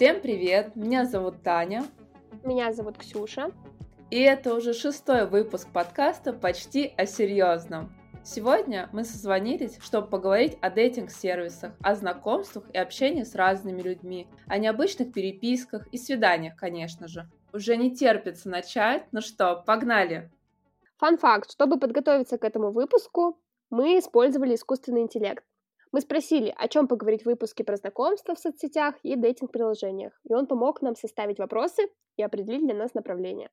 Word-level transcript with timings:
Всем 0.00 0.22
привет! 0.22 0.76
Меня 0.76 1.04
зовут 1.04 1.42
Таня. 1.42 1.84
Меня 2.42 2.72
зовут 2.72 2.96
Ксюша. 2.96 3.50
И 4.08 4.18
это 4.18 4.54
уже 4.54 4.72
шестой 4.72 5.26
выпуск 5.26 5.68
подкаста 5.70 6.32
«Почти 6.32 6.94
о 6.96 7.04
серьезном». 7.04 7.94
Сегодня 8.24 8.88
мы 8.94 9.04
созвонились, 9.04 9.76
чтобы 9.82 10.08
поговорить 10.08 10.56
о 10.62 10.70
дейтинг-сервисах, 10.70 11.74
о 11.82 11.94
знакомствах 11.94 12.64
и 12.72 12.78
общении 12.78 13.24
с 13.24 13.34
разными 13.34 13.82
людьми, 13.82 14.26
о 14.46 14.56
необычных 14.56 15.12
переписках 15.12 15.86
и 15.88 15.98
свиданиях, 15.98 16.56
конечно 16.56 17.06
же. 17.06 17.28
Уже 17.52 17.76
не 17.76 17.94
терпится 17.94 18.48
начать. 18.48 19.04
Ну 19.12 19.20
что, 19.20 19.62
погнали! 19.66 20.30
Фан-факт. 20.96 21.50
Чтобы 21.50 21.78
подготовиться 21.78 22.38
к 22.38 22.44
этому 22.44 22.70
выпуску, 22.70 23.38
мы 23.68 23.98
использовали 23.98 24.54
искусственный 24.54 25.02
интеллект. 25.02 25.44
Мы 25.92 26.00
спросили, 26.00 26.54
о 26.56 26.68
чем 26.68 26.86
поговорить 26.86 27.22
в 27.22 27.26
выпуске 27.26 27.64
про 27.64 27.76
знакомства 27.76 28.36
в 28.36 28.38
соцсетях 28.38 28.94
и 29.02 29.16
дейтинг-приложениях, 29.16 30.12
и 30.28 30.32
он 30.32 30.46
помог 30.46 30.82
нам 30.82 30.94
составить 30.94 31.40
вопросы 31.40 31.82
и 32.16 32.22
определить 32.22 32.64
для 32.64 32.74
нас 32.74 32.94
направление. 32.94 33.50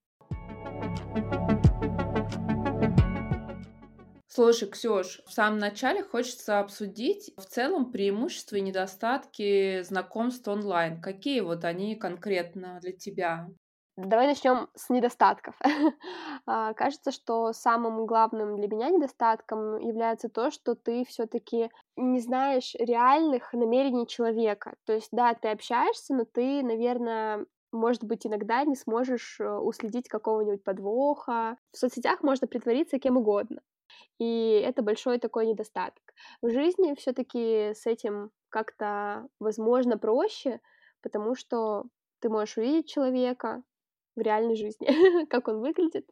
Слушай, 4.28 4.70
Ксюш, 4.70 5.24
в 5.26 5.32
самом 5.32 5.58
начале 5.58 6.04
хочется 6.04 6.60
обсудить 6.60 7.32
в 7.38 7.46
целом 7.46 7.92
преимущества 7.92 8.58
и 8.58 8.62
недостатки 8.62 9.82
знакомств 9.82 10.48
онлайн. 10.48 11.02
Какие 11.02 11.40
вот 11.40 11.66
они 11.66 11.96
конкретно 11.96 12.78
для 12.84 12.92
тебя? 12.92 13.48
Давай 13.98 14.28
начнем 14.28 14.70
с 14.76 14.90
недостатков. 14.90 15.56
А, 16.50 16.74
кажется, 16.76 17.12
что 17.12 17.52
самым 17.52 18.06
главным 18.06 18.56
для 18.56 18.68
меня 18.68 18.90
недостатком 18.90 19.80
является 19.80 20.30
то, 20.30 20.50
что 20.50 20.76
ты 20.76 21.04
все-таки 21.04 21.70
не 21.98 22.22
знаешь 22.22 22.74
реальных 22.76 23.52
намерений 23.54 24.08
человека. 24.08 24.76
То 24.86 24.94
есть, 24.94 25.10
да, 25.12 25.34
ты 25.34 25.50
общаешься, 25.50 26.14
но 26.14 26.24
ты, 26.24 26.64
наверное, 26.64 27.46
может 27.74 28.04
быть, 28.06 28.26
иногда 28.26 28.64
не 28.64 28.76
сможешь 28.76 29.40
э, 29.42 29.50
уследить 29.58 30.08
какого-нибудь 30.08 30.64
подвоха. 30.64 31.58
В 31.74 31.78
соцсетях 31.78 32.22
можно 32.24 32.48
притвориться 32.48 33.00
кем 33.00 33.18
угодно. 33.18 33.62
И 34.20 34.64
это 34.66 34.84
большой 34.84 35.18
такой 35.20 35.48
недостаток. 35.48 36.04
В 36.42 36.50
жизни 36.52 36.96
все-таки 36.96 37.74
с 37.74 37.86
этим 37.86 38.32
как-то, 38.50 39.28
возможно, 39.40 39.98
проще, 39.98 40.62
потому 41.02 41.36
что 41.36 41.86
ты 42.20 42.30
можешь 42.30 42.58
увидеть 42.58 42.90
человека, 42.90 43.64
в 44.18 44.22
реальной 44.22 44.56
жизни, 44.56 44.88
как 45.28 45.48
он 45.48 45.62
выглядит. 45.62 46.10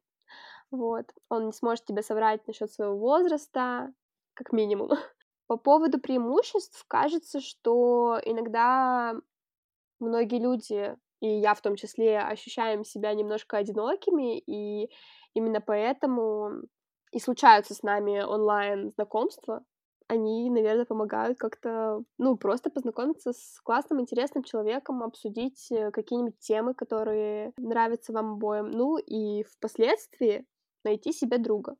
Вот. 0.71 1.05
Он 1.29 1.47
не 1.47 1.51
сможет 1.51 1.85
тебе 1.85 2.01
соврать 2.01 2.47
насчет 2.47 2.71
своего 2.71 2.97
возраста, 2.97 3.93
как 4.33 4.53
минимум. 4.53 4.91
По 5.47 5.57
поводу 5.57 5.99
преимуществ, 5.99 6.85
кажется, 6.87 7.39
что 7.39 8.19
иногда 8.23 9.13
многие 9.99 10.39
люди, 10.39 10.95
и 11.21 11.27
я 11.27 11.53
в 11.53 11.61
том 11.61 11.75
числе, 11.75 12.19
ощущаем 12.19 12.83
себя 12.83 13.13
немножко 13.13 13.57
одинокими, 13.57 14.39
и 14.39 14.89
именно 15.33 15.61
поэтому 15.61 16.51
и 17.11 17.19
случаются 17.19 17.73
с 17.73 17.83
нами 17.83 18.21
онлайн 18.21 18.91
знакомства, 18.91 19.63
они, 20.07 20.49
наверное, 20.49 20.85
помогают 20.85 21.37
как-то, 21.37 22.03
ну, 22.17 22.37
просто 22.37 22.69
познакомиться 22.69 23.33
с 23.33 23.59
классным, 23.63 24.01
интересным 24.01 24.43
человеком, 24.43 25.03
обсудить 25.03 25.71
э, 25.71 25.91
какие-нибудь 25.91 26.39
темы, 26.39 26.73
которые 26.73 27.53
нравятся 27.57 28.13
вам 28.13 28.33
обоим, 28.33 28.69
ну, 28.71 28.97
и 28.97 29.43
впоследствии 29.43 30.45
найти 30.83 31.11
себе 31.11 31.37
друга. 31.37 31.75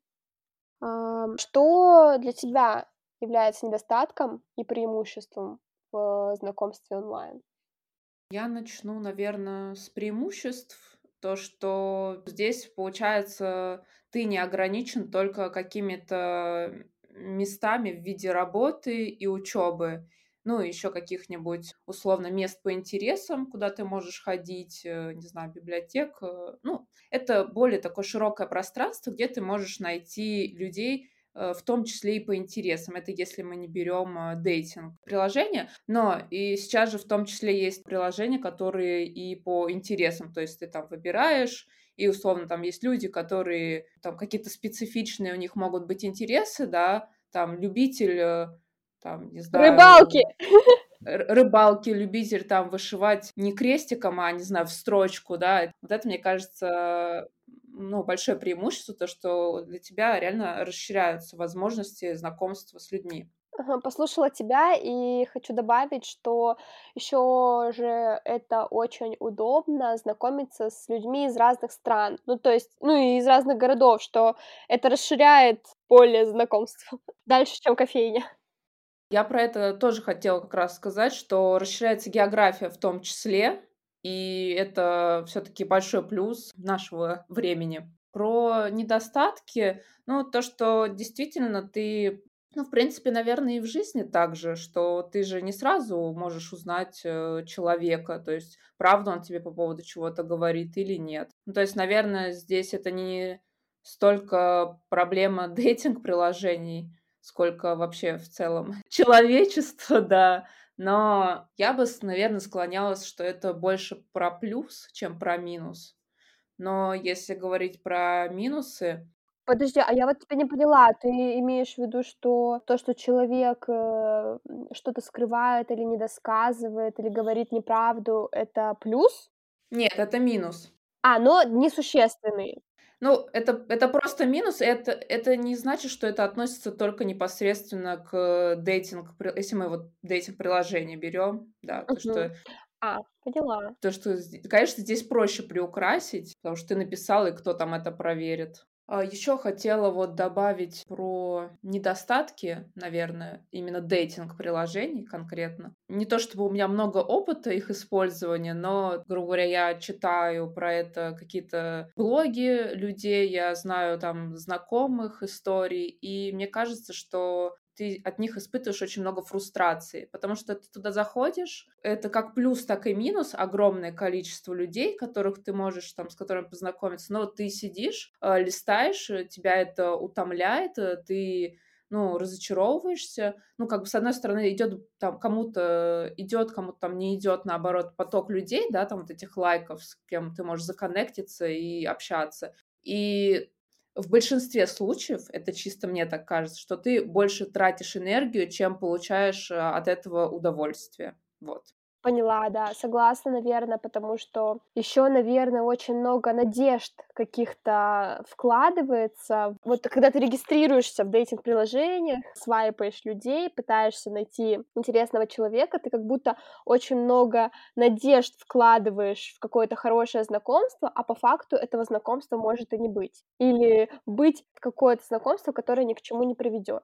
Что 0.81 2.17
для 2.19 2.33
тебя 2.33 2.87
является 3.21 3.65
недостатком 3.65 4.43
и 4.57 4.63
преимуществом 4.63 5.59
в 5.91 6.35
знакомстве 6.35 6.97
онлайн? 6.97 7.41
Я 8.31 8.47
начну, 8.47 8.99
наверное, 8.99 9.75
с 9.75 9.89
преимуществ. 9.89 10.97
То, 11.21 11.35
что 11.35 12.23
здесь, 12.25 12.67
получается, 12.75 13.85
ты 14.11 14.25
не 14.25 14.37
ограничен 14.37 15.09
только 15.09 15.49
какими-то 15.49 16.85
местами 17.15 17.91
в 17.91 18.03
виде 18.03 18.31
работы 18.31 19.07
и 19.07 19.27
учебы, 19.27 20.07
ну, 20.45 20.59
еще 20.59 20.91
каких-нибудь 20.91 21.73
условно 21.87 22.27
мест 22.31 22.61
по 22.61 22.71
интересам, 22.71 23.49
куда 23.49 23.71
ты 23.71 23.83
можешь 23.83 24.21
ходить, 24.21 24.81
э, 24.85 25.13
не 25.13 25.27
знаю, 25.27 25.51
библиотек. 25.51 26.17
Э, 26.21 26.53
ну, 26.61 26.87
это 27.09 27.45
более 27.45 27.81
такое 27.81 28.05
широкое 28.05 28.47
пространство, 28.47 29.11
где 29.11 29.27
ты 29.27 29.41
можешь 29.41 29.79
найти 29.79 30.47
людей, 30.55 31.09
э, 31.33 31.53
в 31.53 31.63
том 31.63 31.83
числе 31.83 32.17
и 32.17 32.19
по 32.19 32.35
интересам. 32.35 32.95
Это 32.95 33.11
если 33.11 33.41
мы 33.41 33.55
не 33.55 33.67
берем 33.67 34.39
дейтинг 34.41 34.93
приложения. 35.03 35.71
Но 35.87 36.21
и 36.29 36.55
сейчас 36.57 36.91
же 36.91 36.99
в 36.99 37.05
том 37.05 37.25
числе 37.25 37.59
есть 37.59 37.83
приложения, 37.83 38.37
которые 38.37 39.07
и 39.07 39.35
по 39.35 39.69
интересам. 39.71 40.31
То 40.31 40.41
есть 40.41 40.59
ты 40.59 40.67
там 40.67 40.87
выбираешь 40.87 41.67
и 41.95 42.07
условно 42.07 42.47
там 42.47 42.61
есть 42.61 42.83
люди, 42.83 43.07
которые 43.07 43.85
там 44.01 44.17
какие-то 44.17 44.49
специфичные 44.49 45.33
у 45.33 45.37
них 45.37 45.55
могут 45.55 45.85
быть 45.85 46.03
интересы, 46.05 46.67
да, 46.67 47.09
там 47.31 47.59
любитель, 47.59 48.17
э, 48.19 48.47
там, 49.01 49.31
не 49.31 49.41
знаю... 49.41 49.71
Рыбалки! 49.71 50.21
Рыбалки, 51.01 51.89
любитель 51.89 52.45
там 52.45 52.69
вышивать 52.69 53.31
не 53.35 53.53
крестиком, 53.53 54.19
а, 54.19 54.31
не 54.31 54.41
знаю, 54.41 54.65
в 54.65 54.71
строчку, 54.71 55.37
да. 55.37 55.71
Вот 55.81 55.91
это, 55.91 56.07
мне 56.07 56.17
кажется, 56.17 57.29
ну, 57.67 58.03
большое 58.03 58.37
преимущество, 58.37 58.95
то, 58.95 59.05
что 59.05 59.61
для 59.61 59.79
тебя 59.79 60.19
реально 60.19 60.65
расширяются 60.65 61.37
возможности 61.37 62.15
знакомства 62.15 62.79
с 62.79 62.91
людьми. 62.91 63.29
Послушала 63.83 64.29
тебя 64.29 64.73
и 64.73 65.25
хочу 65.25 65.53
добавить, 65.53 66.05
что 66.05 66.57
еще 66.93 67.71
же 67.73 68.19
это 68.25 68.65
очень 68.65 69.15
удобно 69.19 69.95
знакомиться 69.97 70.69
с 70.69 70.89
людьми 70.89 71.25
из 71.27 71.37
разных 71.37 71.71
стран, 71.71 72.19
ну 72.25 72.37
то 72.37 72.51
есть, 72.51 72.71
ну 72.81 72.95
и 72.95 73.17
из 73.17 73.27
разных 73.27 73.57
городов, 73.57 74.01
что 74.01 74.35
это 74.67 74.89
расширяет 74.89 75.65
поле 75.87 76.25
знакомств 76.25 76.91
дальше, 77.25 77.59
чем 77.61 77.75
кофейня. 77.75 78.23
Я 79.11 79.23
про 79.23 79.41
это 79.41 79.73
тоже 79.73 80.01
хотела 80.01 80.39
как 80.39 80.53
раз 80.53 80.75
сказать, 80.75 81.13
что 81.13 81.59
расширяется 81.59 82.09
география 82.09 82.69
в 82.69 82.77
том 82.77 83.01
числе, 83.01 83.63
и 84.03 84.55
это 84.57 85.23
все-таки 85.27 85.63
большой 85.63 86.05
плюс 86.07 86.51
нашего 86.57 87.25
времени. 87.29 87.91
Про 88.11 88.69
недостатки, 88.69 89.83
ну, 90.07 90.23
то, 90.23 90.41
что 90.41 90.87
действительно 90.87 91.67
ты 91.67 92.23
ну, 92.55 92.63
в 92.63 92.69
принципе, 92.69 93.11
наверное, 93.11 93.57
и 93.57 93.59
в 93.59 93.65
жизни 93.65 94.03
так 94.03 94.35
же, 94.35 94.55
что 94.55 95.01
ты 95.01 95.23
же 95.23 95.41
не 95.41 95.51
сразу 95.51 96.13
можешь 96.13 96.53
узнать 96.53 97.01
э, 97.03 97.43
человека, 97.45 98.19
то 98.19 98.31
есть 98.31 98.57
правду 98.77 99.11
он 99.11 99.21
тебе 99.21 99.41
по 99.41 99.51
поводу 99.51 99.83
чего-то 99.83 100.23
говорит 100.23 100.77
или 100.77 100.95
нет. 100.95 101.31
Ну, 101.45 101.53
то 101.53 101.61
есть, 101.61 101.75
наверное, 101.75 102.31
здесь 102.31 102.73
это 102.73 102.91
не 102.91 103.41
столько 103.81 104.79
проблема 104.89 105.47
дейтинг-приложений, 105.49 106.91
сколько 107.19 107.75
вообще 107.75 108.17
в 108.17 108.29
целом 108.29 108.75
человечество, 108.89 110.01
да. 110.01 110.47
Но 110.77 111.47
я 111.57 111.73
бы, 111.73 111.85
наверное, 112.01 112.39
склонялась, 112.39 113.05
что 113.05 113.23
это 113.23 113.53
больше 113.53 114.03
про 114.11 114.31
плюс, 114.31 114.89
чем 114.93 115.19
про 115.19 115.37
минус. 115.37 115.95
Но 116.57 116.93
если 116.93 117.33
говорить 117.33 117.83
про 117.83 118.27
минусы, 118.29 119.07
Подожди, 119.45 119.79
а 119.79 119.93
я 119.93 120.07
вот 120.07 120.19
тебя 120.19 120.37
не 120.37 120.45
поняла. 120.45 120.91
Ты 120.93 121.07
имеешь 121.39 121.75
в 121.75 121.77
виду, 121.77 122.03
что 122.03 122.61
то, 122.65 122.77
что 122.77 122.95
человек 122.95 123.65
э, 123.67 124.39
что-то 124.73 125.01
скрывает 125.01 125.69
или 125.71 125.83
недосказывает, 125.83 126.99
или 126.99 127.09
говорит 127.09 127.51
неправду, 127.51 128.27
это 128.31 128.75
плюс? 128.79 129.29
Нет, 129.69 129.93
это 129.97 130.17
минус. 130.19 130.73
А, 131.01 131.19
но 131.19 131.43
несущественный. 131.43 132.61
Ну, 133.01 133.27
это, 133.33 133.65
это 133.69 133.87
просто 133.89 134.25
минус. 134.25 134.61
Это, 134.61 134.91
это 134.91 135.35
не 135.35 135.55
значит, 135.55 135.91
что 135.91 136.07
это 136.07 136.23
относится 136.23 136.71
только 136.71 137.03
непосредственно 137.03 137.97
к 137.97 138.55
дейтинг, 138.57 139.09
если 139.35 139.55
мы 139.55 139.69
вот 139.69 139.91
дейтинг-приложение 140.01 140.97
берем, 140.97 141.53
да, 141.61 141.83
то, 141.83 141.99
что 141.99 142.31
А, 142.79 142.99
поняла. 143.23 143.75
то, 143.81 143.91
что, 143.91 144.17
конечно, 144.49 144.81
здесь 144.83 145.03
проще 145.03 145.43
приукрасить, 145.43 146.35
потому 146.41 146.55
что 146.55 146.69
ты 146.69 146.75
написал, 146.75 147.27
и 147.27 147.35
кто 147.35 147.53
там 147.53 147.73
это 147.73 147.91
проверит. 147.91 148.65
А, 148.87 149.03
Еще 149.03 149.37
хотела 149.37 149.89
вот 149.89 150.13
добавить 150.15 150.85
про 150.87 151.49
недостатки, 151.63 152.71
наверное, 152.75 153.45
именно 153.51 153.81
дейтинг-приложений 153.81 155.05
конкретно. 155.05 155.73
Не 155.87 156.05
то 156.05 156.19
чтобы 156.19 156.45
у 156.45 156.51
меня 156.51 156.67
много 156.67 156.99
опыта 156.99 157.49
их 157.49 157.71
использования, 157.71 158.53
но, 158.53 159.03
грубо 159.07 159.25
говоря, 159.27 159.43
я 159.45 159.79
читаю 159.79 160.51
про 160.53 160.71
это 160.73 161.15
какие-то 161.17 161.89
блоги 161.95 162.73
людей, 162.75 163.27
я 163.29 163.55
знаю 163.55 163.97
там 163.99 164.37
знакомых 164.37 165.23
историй, 165.23 165.87
и 165.87 166.31
мне 166.31 166.45
кажется, 166.45 166.93
что 166.93 167.55
ты 167.75 168.01
от 168.03 168.19
них 168.19 168.37
испытываешь 168.37 168.81
очень 168.81 169.01
много 169.01 169.21
фрустрации, 169.21 170.09
потому 170.11 170.35
что 170.35 170.55
ты 170.55 170.67
туда 170.71 170.91
заходишь, 170.91 171.67
это 171.81 172.09
как 172.09 172.33
плюс, 172.33 172.65
так 172.65 172.87
и 172.87 172.93
минус, 172.93 173.31
огромное 173.33 173.91
количество 173.91 174.53
людей, 174.53 174.97
которых 174.97 175.43
ты 175.43 175.53
можешь 175.53 175.91
там, 175.93 176.09
с 176.09 176.15
которыми 176.15 176.45
познакомиться, 176.45 177.13
но 177.13 177.25
ты 177.25 177.49
сидишь, 177.49 178.13
э, 178.21 178.41
листаешь, 178.41 179.09
э, 179.09 179.25
тебя 179.25 179.57
это 179.57 179.93
утомляет, 179.93 180.77
э, 180.77 180.97
ты 181.05 181.59
ну, 181.91 182.17
разочаровываешься. 182.17 183.35
Ну, 183.57 183.67
как 183.67 183.81
бы, 183.81 183.85
с 183.85 183.95
одной 183.95 184.13
стороны, 184.13 184.51
идет 184.51 184.89
там 184.97 185.19
кому-то 185.19 186.11
идет, 186.17 186.51
кому-то 186.51 186.79
там 186.79 186.97
не 186.97 187.15
идет, 187.15 187.45
наоборот, 187.45 187.95
поток 187.95 188.29
людей, 188.31 188.65
да, 188.71 188.85
там 188.85 189.01
вот 189.01 189.11
этих 189.11 189.37
лайков, 189.37 189.83
с 189.83 189.95
кем 190.09 190.33
ты 190.33 190.43
можешь 190.43 190.65
законнектиться 190.65 191.45
и 191.45 191.85
общаться. 191.85 192.53
И 192.81 193.51
в 193.95 194.09
большинстве 194.09 194.67
случаев, 194.67 195.25
это 195.29 195.53
чисто 195.53 195.87
мне 195.87 196.05
так 196.05 196.27
кажется, 196.27 196.59
что 196.59 196.77
ты 196.77 197.03
больше 197.03 197.45
тратишь 197.45 197.95
энергию, 197.95 198.49
чем 198.49 198.77
получаешь 198.77 199.49
э, 199.49 199.55
от 199.55 199.87
этого 199.87 200.29
удовольствие. 200.29 201.17
Вот. 201.39 201.63
Поняла, 202.05 202.51
да, 202.51 202.71
согласна, 202.75 203.31
наверное, 203.31 203.79
потому 203.79 204.19
что 204.19 204.59
еще, 204.75 205.07
наверное, 205.07 205.63
очень 205.63 205.95
много 205.95 206.33
надежд 206.33 206.93
каких-то 207.15 208.23
вкладывается. 208.29 209.57
Вот 209.65 209.81
когда 209.81 210.11
ты 210.11 210.19
регистрируешься 210.19 211.03
в 211.03 211.09
дейтинг-приложениях, 211.09 212.19
свайпаешь 212.35 213.03
людей, 213.05 213.49
пытаешься 213.49 214.11
найти 214.11 214.59
интересного 214.75 215.25
человека, 215.25 215.79
ты 215.79 215.89
как 215.89 216.05
будто 216.05 216.37
очень 216.63 216.97
много 216.97 217.49
надежд 217.75 218.35
вкладываешь 218.37 219.33
в 219.35 219.39
какое-то 219.39 219.75
хорошее 219.75 220.23
знакомство, 220.25 220.87
а 220.93 221.01
по 221.01 221.15
факту 221.15 221.55
этого 221.55 221.85
знакомства 221.85 222.37
может 222.37 222.71
и 222.73 222.77
не 222.77 222.87
быть. 222.87 223.23
Или 223.39 223.89
быть 224.05 224.45
какое-то 224.59 225.03
знакомство, 225.03 225.53
которое 225.53 225.85
ни 225.85 225.95
к 225.95 226.01
чему 226.03 226.21
не 226.21 226.35
приведет. 226.35 226.83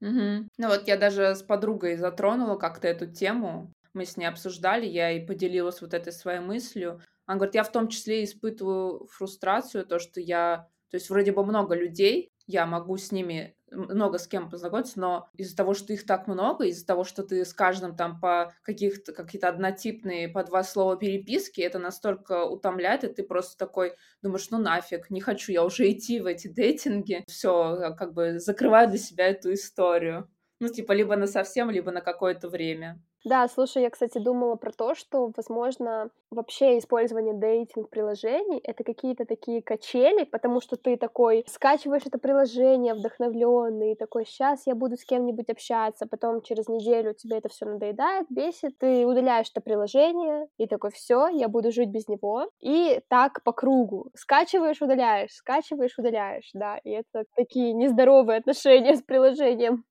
Угу. 0.00 0.48
Ну 0.58 0.68
вот 0.68 0.86
я 0.88 0.96
даже 0.98 1.34
с 1.34 1.42
подругой 1.42 1.96
затронула 1.96 2.56
как-то 2.56 2.86
эту 2.86 3.06
тему, 3.06 3.72
мы 3.96 4.04
с 4.04 4.16
ней 4.16 4.26
обсуждали, 4.26 4.86
я 4.86 5.10
и 5.10 5.26
поделилась 5.26 5.80
вот 5.80 5.94
этой 5.94 6.12
своей 6.12 6.40
мыслью. 6.40 7.00
Она 7.24 7.38
говорит, 7.38 7.56
я 7.56 7.64
в 7.64 7.72
том 7.72 7.88
числе 7.88 8.22
испытываю 8.22 9.06
фрустрацию, 9.06 9.84
то, 9.84 9.98
что 9.98 10.20
я... 10.20 10.68
То 10.90 10.96
есть 10.96 11.10
вроде 11.10 11.32
бы 11.32 11.44
много 11.44 11.74
людей, 11.74 12.30
я 12.46 12.64
могу 12.66 12.96
с 12.96 13.10
ними 13.10 13.56
много 13.72 14.18
с 14.18 14.28
кем 14.28 14.48
познакомиться, 14.48 15.00
но 15.00 15.28
из-за 15.34 15.56
того, 15.56 15.74
что 15.74 15.92
их 15.92 16.06
так 16.06 16.28
много, 16.28 16.66
из-за 16.66 16.86
того, 16.86 17.02
что 17.02 17.24
ты 17.24 17.44
с 17.44 17.52
каждым 17.52 17.96
там 17.96 18.20
по 18.20 18.54
каких-то 18.62 19.12
какие-то 19.12 19.48
однотипные 19.48 20.28
по 20.28 20.44
два 20.44 20.62
слова 20.62 20.96
переписки, 20.96 21.60
это 21.60 21.78
настолько 21.78 22.44
утомляет, 22.44 23.02
и 23.02 23.08
ты 23.08 23.24
просто 23.24 23.58
такой 23.58 23.94
думаешь, 24.22 24.48
ну 24.50 24.58
нафиг, 24.58 25.10
не 25.10 25.20
хочу 25.20 25.50
я 25.50 25.64
уже 25.64 25.90
идти 25.90 26.20
в 26.20 26.26
эти 26.26 26.46
дейтинги, 26.46 27.24
все, 27.26 27.94
как 27.98 28.14
бы 28.14 28.38
закрываю 28.38 28.88
для 28.88 28.98
себя 28.98 29.26
эту 29.26 29.52
историю. 29.52 30.30
Ну, 30.58 30.68
типа, 30.68 30.92
либо 30.92 31.16
на 31.16 31.26
совсем, 31.26 31.68
либо 31.68 31.90
на 31.90 32.00
какое-то 32.00 32.48
время. 32.48 33.02
Да, 33.26 33.48
слушай, 33.48 33.82
я, 33.82 33.90
кстати, 33.90 34.18
думала 34.18 34.54
про 34.54 34.70
то, 34.70 34.94
что, 34.94 35.32
возможно, 35.36 36.10
вообще 36.30 36.78
использование 36.78 37.34
дейтинг-приложений— 37.34 38.60
это 38.62 38.84
какие-то 38.84 39.24
такие 39.24 39.62
качели, 39.62 40.22
потому 40.22 40.60
что 40.60 40.76
ты 40.76 40.96
такой 40.96 41.44
скачиваешь 41.48 42.06
это 42.06 42.18
приложение 42.18 42.94
вдохновленный, 42.94 43.96
такой, 43.96 44.26
сейчас 44.26 44.64
я 44.68 44.76
буду 44.76 44.96
с 44.96 45.04
кем-нибудь 45.04 45.50
общаться, 45.50 46.06
потом 46.06 46.40
через 46.40 46.68
неделю 46.68 47.14
тебе 47.14 47.38
это 47.38 47.48
все 47.48 47.66
надоедает, 47.66 48.28
бесит, 48.30 48.78
ты 48.78 49.04
удаляешь 49.04 49.50
это 49.52 49.60
приложение, 49.60 50.46
и 50.56 50.68
такой, 50.68 50.92
все, 50.92 51.26
я 51.26 51.48
буду 51.48 51.72
жить 51.72 51.88
без 51.88 52.06
него, 52.06 52.48
и 52.60 53.00
так 53.08 53.42
по 53.42 53.50
кругу. 53.50 54.08
Скачиваешь, 54.14 54.80
удаляешь, 54.80 55.32
скачиваешь, 55.32 55.98
удаляешь, 55.98 56.50
да, 56.54 56.78
и 56.84 56.90
это 56.90 57.24
такие 57.34 57.72
нездоровые 57.72 58.38
отношения 58.38 58.94
с 58.94 59.02
приложением. 59.02 59.84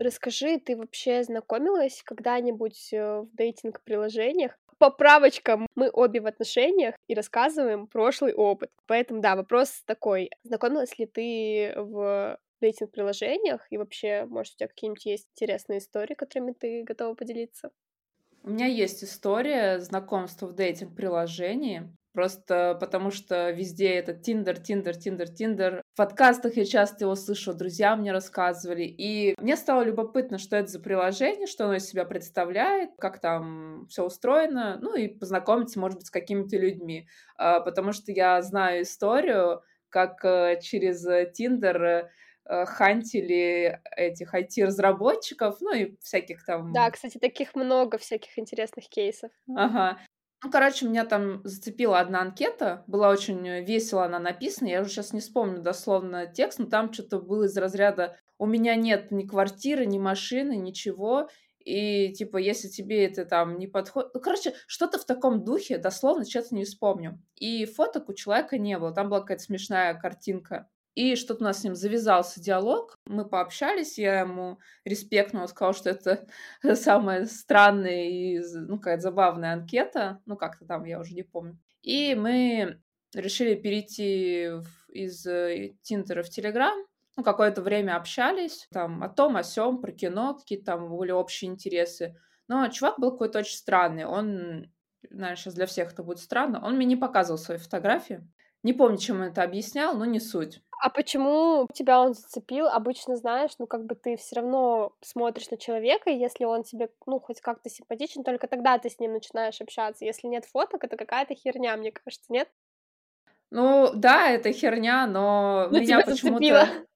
Расскажи, 0.00 0.58
ты 0.58 0.78
вообще 0.78 1.22
знакомилась 1.22 2.00
когда-нибудь 2.02 2.90
э, 2.94 3.20
в 3.20 3.36
дейтинг-приложениях? 3.36 4.58
Поправочка, 4.78 5.60
мы 5.74 5.90
обе 5.92 6.22
в 6.22 6.26
отношениях 6.26 6.94
и 7.06 7.12
рассказываем 7.12 7.86
прошлый 7.86 8.32
опыт. 8.32 8.70
Поэтому, 8.86 9.20
да, 9.20 9.36
вопрос 9.36 9.82
такой. 9.84 10.30
Знакомилась 10.42 10.98
ли 10.98 11.04
ты 11.04 11.74
в 11.76 12.38
дейтинг-приложениях? 12.62 13.66
И 13.68 13.76
вообще, 13.76 14.24
может, 14.24 14.54
у 14.54 14.56
тебя 14.56 14.68
какие-нибудь 14.68 15.04
есть 15.04 15.28
интересные 15.34 15.80
истории, 15.80 16.14
которыми 16.14 16.52
ты 16.52 16.82
готова 16.82 17.14
поделиться? 17.14 17.70
У 18.42 18.48
меня 18.48 18.64
есть 18.64 19.04
история 19.04 19.80
знакомства 19.80 20.46
в 20.46 20.54
дейтинг-приложении. 20.54 21.94
Просто 22.12 22.76
потому 22.80 23.10
что 23.12 23.50
везде 23.50 23.90
это 23.90 24.12
Tinder, 24.12 24.58
Tinder, 24.58 24.96
Tinder, 24.96 25.28
Tinder. 25.28 25.82
В 25.94 25.96
подкастах 25.96 26.56
я 26.56 26.64
часто 26.64 27.04
его 27.04 27.14
слышу, 27.14 27.54
друзья 27.54 27.94
мне 27.94 28.10
рассказывали. 28.10 28.82
И 28.82 29.34
мне 29.38 29.56
стало 29.56 29.82
любопытно, 29.82 30.38
что 30.38 30.56
это 30.56 30.68
за 30.68 30.80
приложение, 30.80 31.46
что 31.46 31.66
оно 31.66 31.74
из 31.74 31.86
себя 31.86 32.04
представляет, 32.04 32.90
как 32.98 33.20
там 33.20 33.86
все 33.88 34.04
устроено, 34.04 34.78
ну 34.80 34.96
и 34.96 35.06
познакомиться, 35.06 35.78
может 35.78 35.98
быть, 35.98 36.08
с 36.08 36.10
какими-то 36.10 36.56
людьми. 36.56 37.06
А, 37.36 37.60
потому 37.60 37.92
что 37.92 38.10
я 38.10 38.42
знаю 38.42 38.82
историю, 38.82 39.62
как 39.88 40.24
э, 40.24 40.60
через 40.60 41.32
Тиндер 41.32 41.82
э, 41.84 42.64
хантили 42.66 43.80
этих 43.96 44.34
IT-разработчиков, 44.34 45.60
ну 45.60 45.74
и 45.74 45.96
всяких 46.00 46.44
там... 46.44 46.72
Да, 46.72 46.90
кстати, 46.90 47.18
таких 47.18 47.54
много 47.54 47.98
всяких 47.98 48.36
интересных 48.38 48.88
кейсов. 48.88 49.30
Ага. 49.54 49.98
Ну, 50.42 50.50
короче, 50.50 50.86
меня 50.86 51.04
там 51.04 51.42
зацепила 51.44 52.00
одна 52.00 52.22
анкета, 52.22 52.82
была 52.86 53.10
очень 53.10 53.46
э, 53.46 53.62
весело 53.62 54.04
она 54.04 54.18
написана, 54.18 54.68
я 54.68 54.80
уже 54.80 54.90
сейчас 54.90 55.12
не 55.12 55.20
вспомню 55.20 55.60
дословно 55.60 56.26
текст, 56.26 56.58
но 56.58 56.66
там 56.66 56.92
что-то 56.92 57.20
было 57.20 57.44
из 57.44 57.56
разряда 57.58 58.16
«У 58.38 58.46
меня 58.46 58.74
нет 58.74 59.10
ни 59.10 59.26
квартиры, 59.26 59.84
ни 59.84 59.98
машины, 59.98 60.56
ничего, 60.56 61.28
и, 61.62 62.12
типа, 62.14 62.38
если 62.38 62.68
тебе 62.68 63.04
это 63.04 63.26
там 63.26 63.58
не 63.58 63.66
подходит... 63.66 64.12
Ну, 64.14 64.20
короче, 64.20 64.54
что-то 64.66 64.98
в 64.98 65.04
таком 65.04 65.44
духе, 65.44 65.76
дословно, 65.76 66.24
сейчас 66.24 66.52
не 66.52 66.64
вспомню. 66.64 67.22
И 67.36 67.66
фоток 67.66 68.08
у 68.08 68.14
человека 68.14 68.56
не 68.56 68.78
было, 68.78 68.92
там 68.92 69.10
была 69.10 69.20
какая-то 69.20 69.42
смешная 69.42 69.92
картинка. 69.92 70.70
И 70.94 71.14
что-то 71.14 71.44
у 71.44 71.44
нас 71.44 71.60
с 71.60 71.64
ним 71.64 71.74
завязался 71.74 72.40
диалог, 72.40 72.96
мы 73.06 73.24
пообщались, 73.24 73.96
я 73.96 74.20
ему 74.20 74.58
респектнула, 74.84 75.46
сказала, 75.46 75.74
что 75.74 75.90
это 75.90 76.26
самая 76.74 77.26
странная 77.26 78.08
и, 78.08 78.40
ну, 78.54 78.76
какая-то 78.76 79.02
забавная 79.02 79.52
анкета, 79.52 80.20
ну, 80.26 80.36
как-то 80.36 80.66
там, 80.66 80.84
я 80.84 80.98
уже 80.98 81.14
не 81.14 81.22
помню. 81.22 81.58
И 81.82 82.14
мы 82.14 82.80
решили 83.14 83.54
перейти 83.54 84.48
в, 84.48 84.90
из 84.90 85.24
э, 85.26 85.74
Тинтера 85.82 86.22
в 86.22 86.28
Телеграм, 86.28 86.76
ну, 87.16 87.22
какое-то 87.22 87.62
время 87.62 87.96
общались, 87.96 88.66
там, 88.72 89.02
о 89.02 89.08
том, 89.08 89.36
о 89.36 89.42
сём, 89.44 89.80
про 89.80 89.92
кино, 89.92 90.34
какие-то 90.34 90.66
там 90.66 90.96
были 90.96 91.12
общие 91.12 91.50
интересы. 91.50 92.16
Но 92.48 92.66
чувак 92.68 92.98
был 92.98 93.12
какой-то 93.12 93.40
очень 93.40 93.56
странный, 93.56 94.06
он, 94.06 94.72
наверное, 95.08 95.36
сейчас 95.36 95.54
для 95.54 95.66
всех 95.66 95.92
это 95.92 96.02
будет 96.02 96.18
странно, 96.18 96.64
он 96.64 96.76
мне 96.76 96.86
не 96.86 96.96
показывал 96.96 97.38
свои 97.38 97.58
фотографии. 97.58 98.26
Не 98.62 98.72
помню, 98.72 98.98
чем 98.98 99.20
он 99.20 99.28
это 99.28 99.42
объяснял, 99.42 99.96
но 99.96 100.04
не 100.04 100.20
суть. 100.20 100.60
А 100.82 100.88
почему 100.88 101.68
тебя 101.74 102.00
он 102.00 102.14
зацепил? 102.14 102.66
Обычно, 102.66 103.14
знаешь, 103.14 103.50
ну, 103.58 103.66
как 103.66 103.84
бы 103.84 103.94
ты 103.94 104.16
все 104.16 104.36
равно 104.36 104.92
смотришь 105.02 105.50
на 105.50 105.58
человека, 105.58 106.08
и 106.08 106.16
если 106.16 106.46
он 106.46 106.62
тебе, 106.62 106.88
ну, 107.04 107.20
хоть 107.20 107.42
как-то 107.42 107.68
симпатичен, 107.68 108.24
только 108.24 108.46
тогда 108.46 108.78
ты 108.78 108.88
с 108.88 108.98
ним 108.98 109.12
начинаешь 109.12 109.60
общаться. 109.60 110.06
Если 110.06 110.26
нет 110.26 110.46
фоток, 110.46 110.82
это 110.82 110.96
какая-то 110.96 111.34
херня, 111.34 111.76
мне 111.76 111.92
кажется, 111.92 112.32
нет? 112.32 112.48
Ну, 113.50 113.90
да, 113.94 114.30
это 114.30 114.52
херня, 114.52 115.06
но, 115.06 115.68
но 115.70 115.80
меня 115.80 116.00
почему-то... 116.00 116.86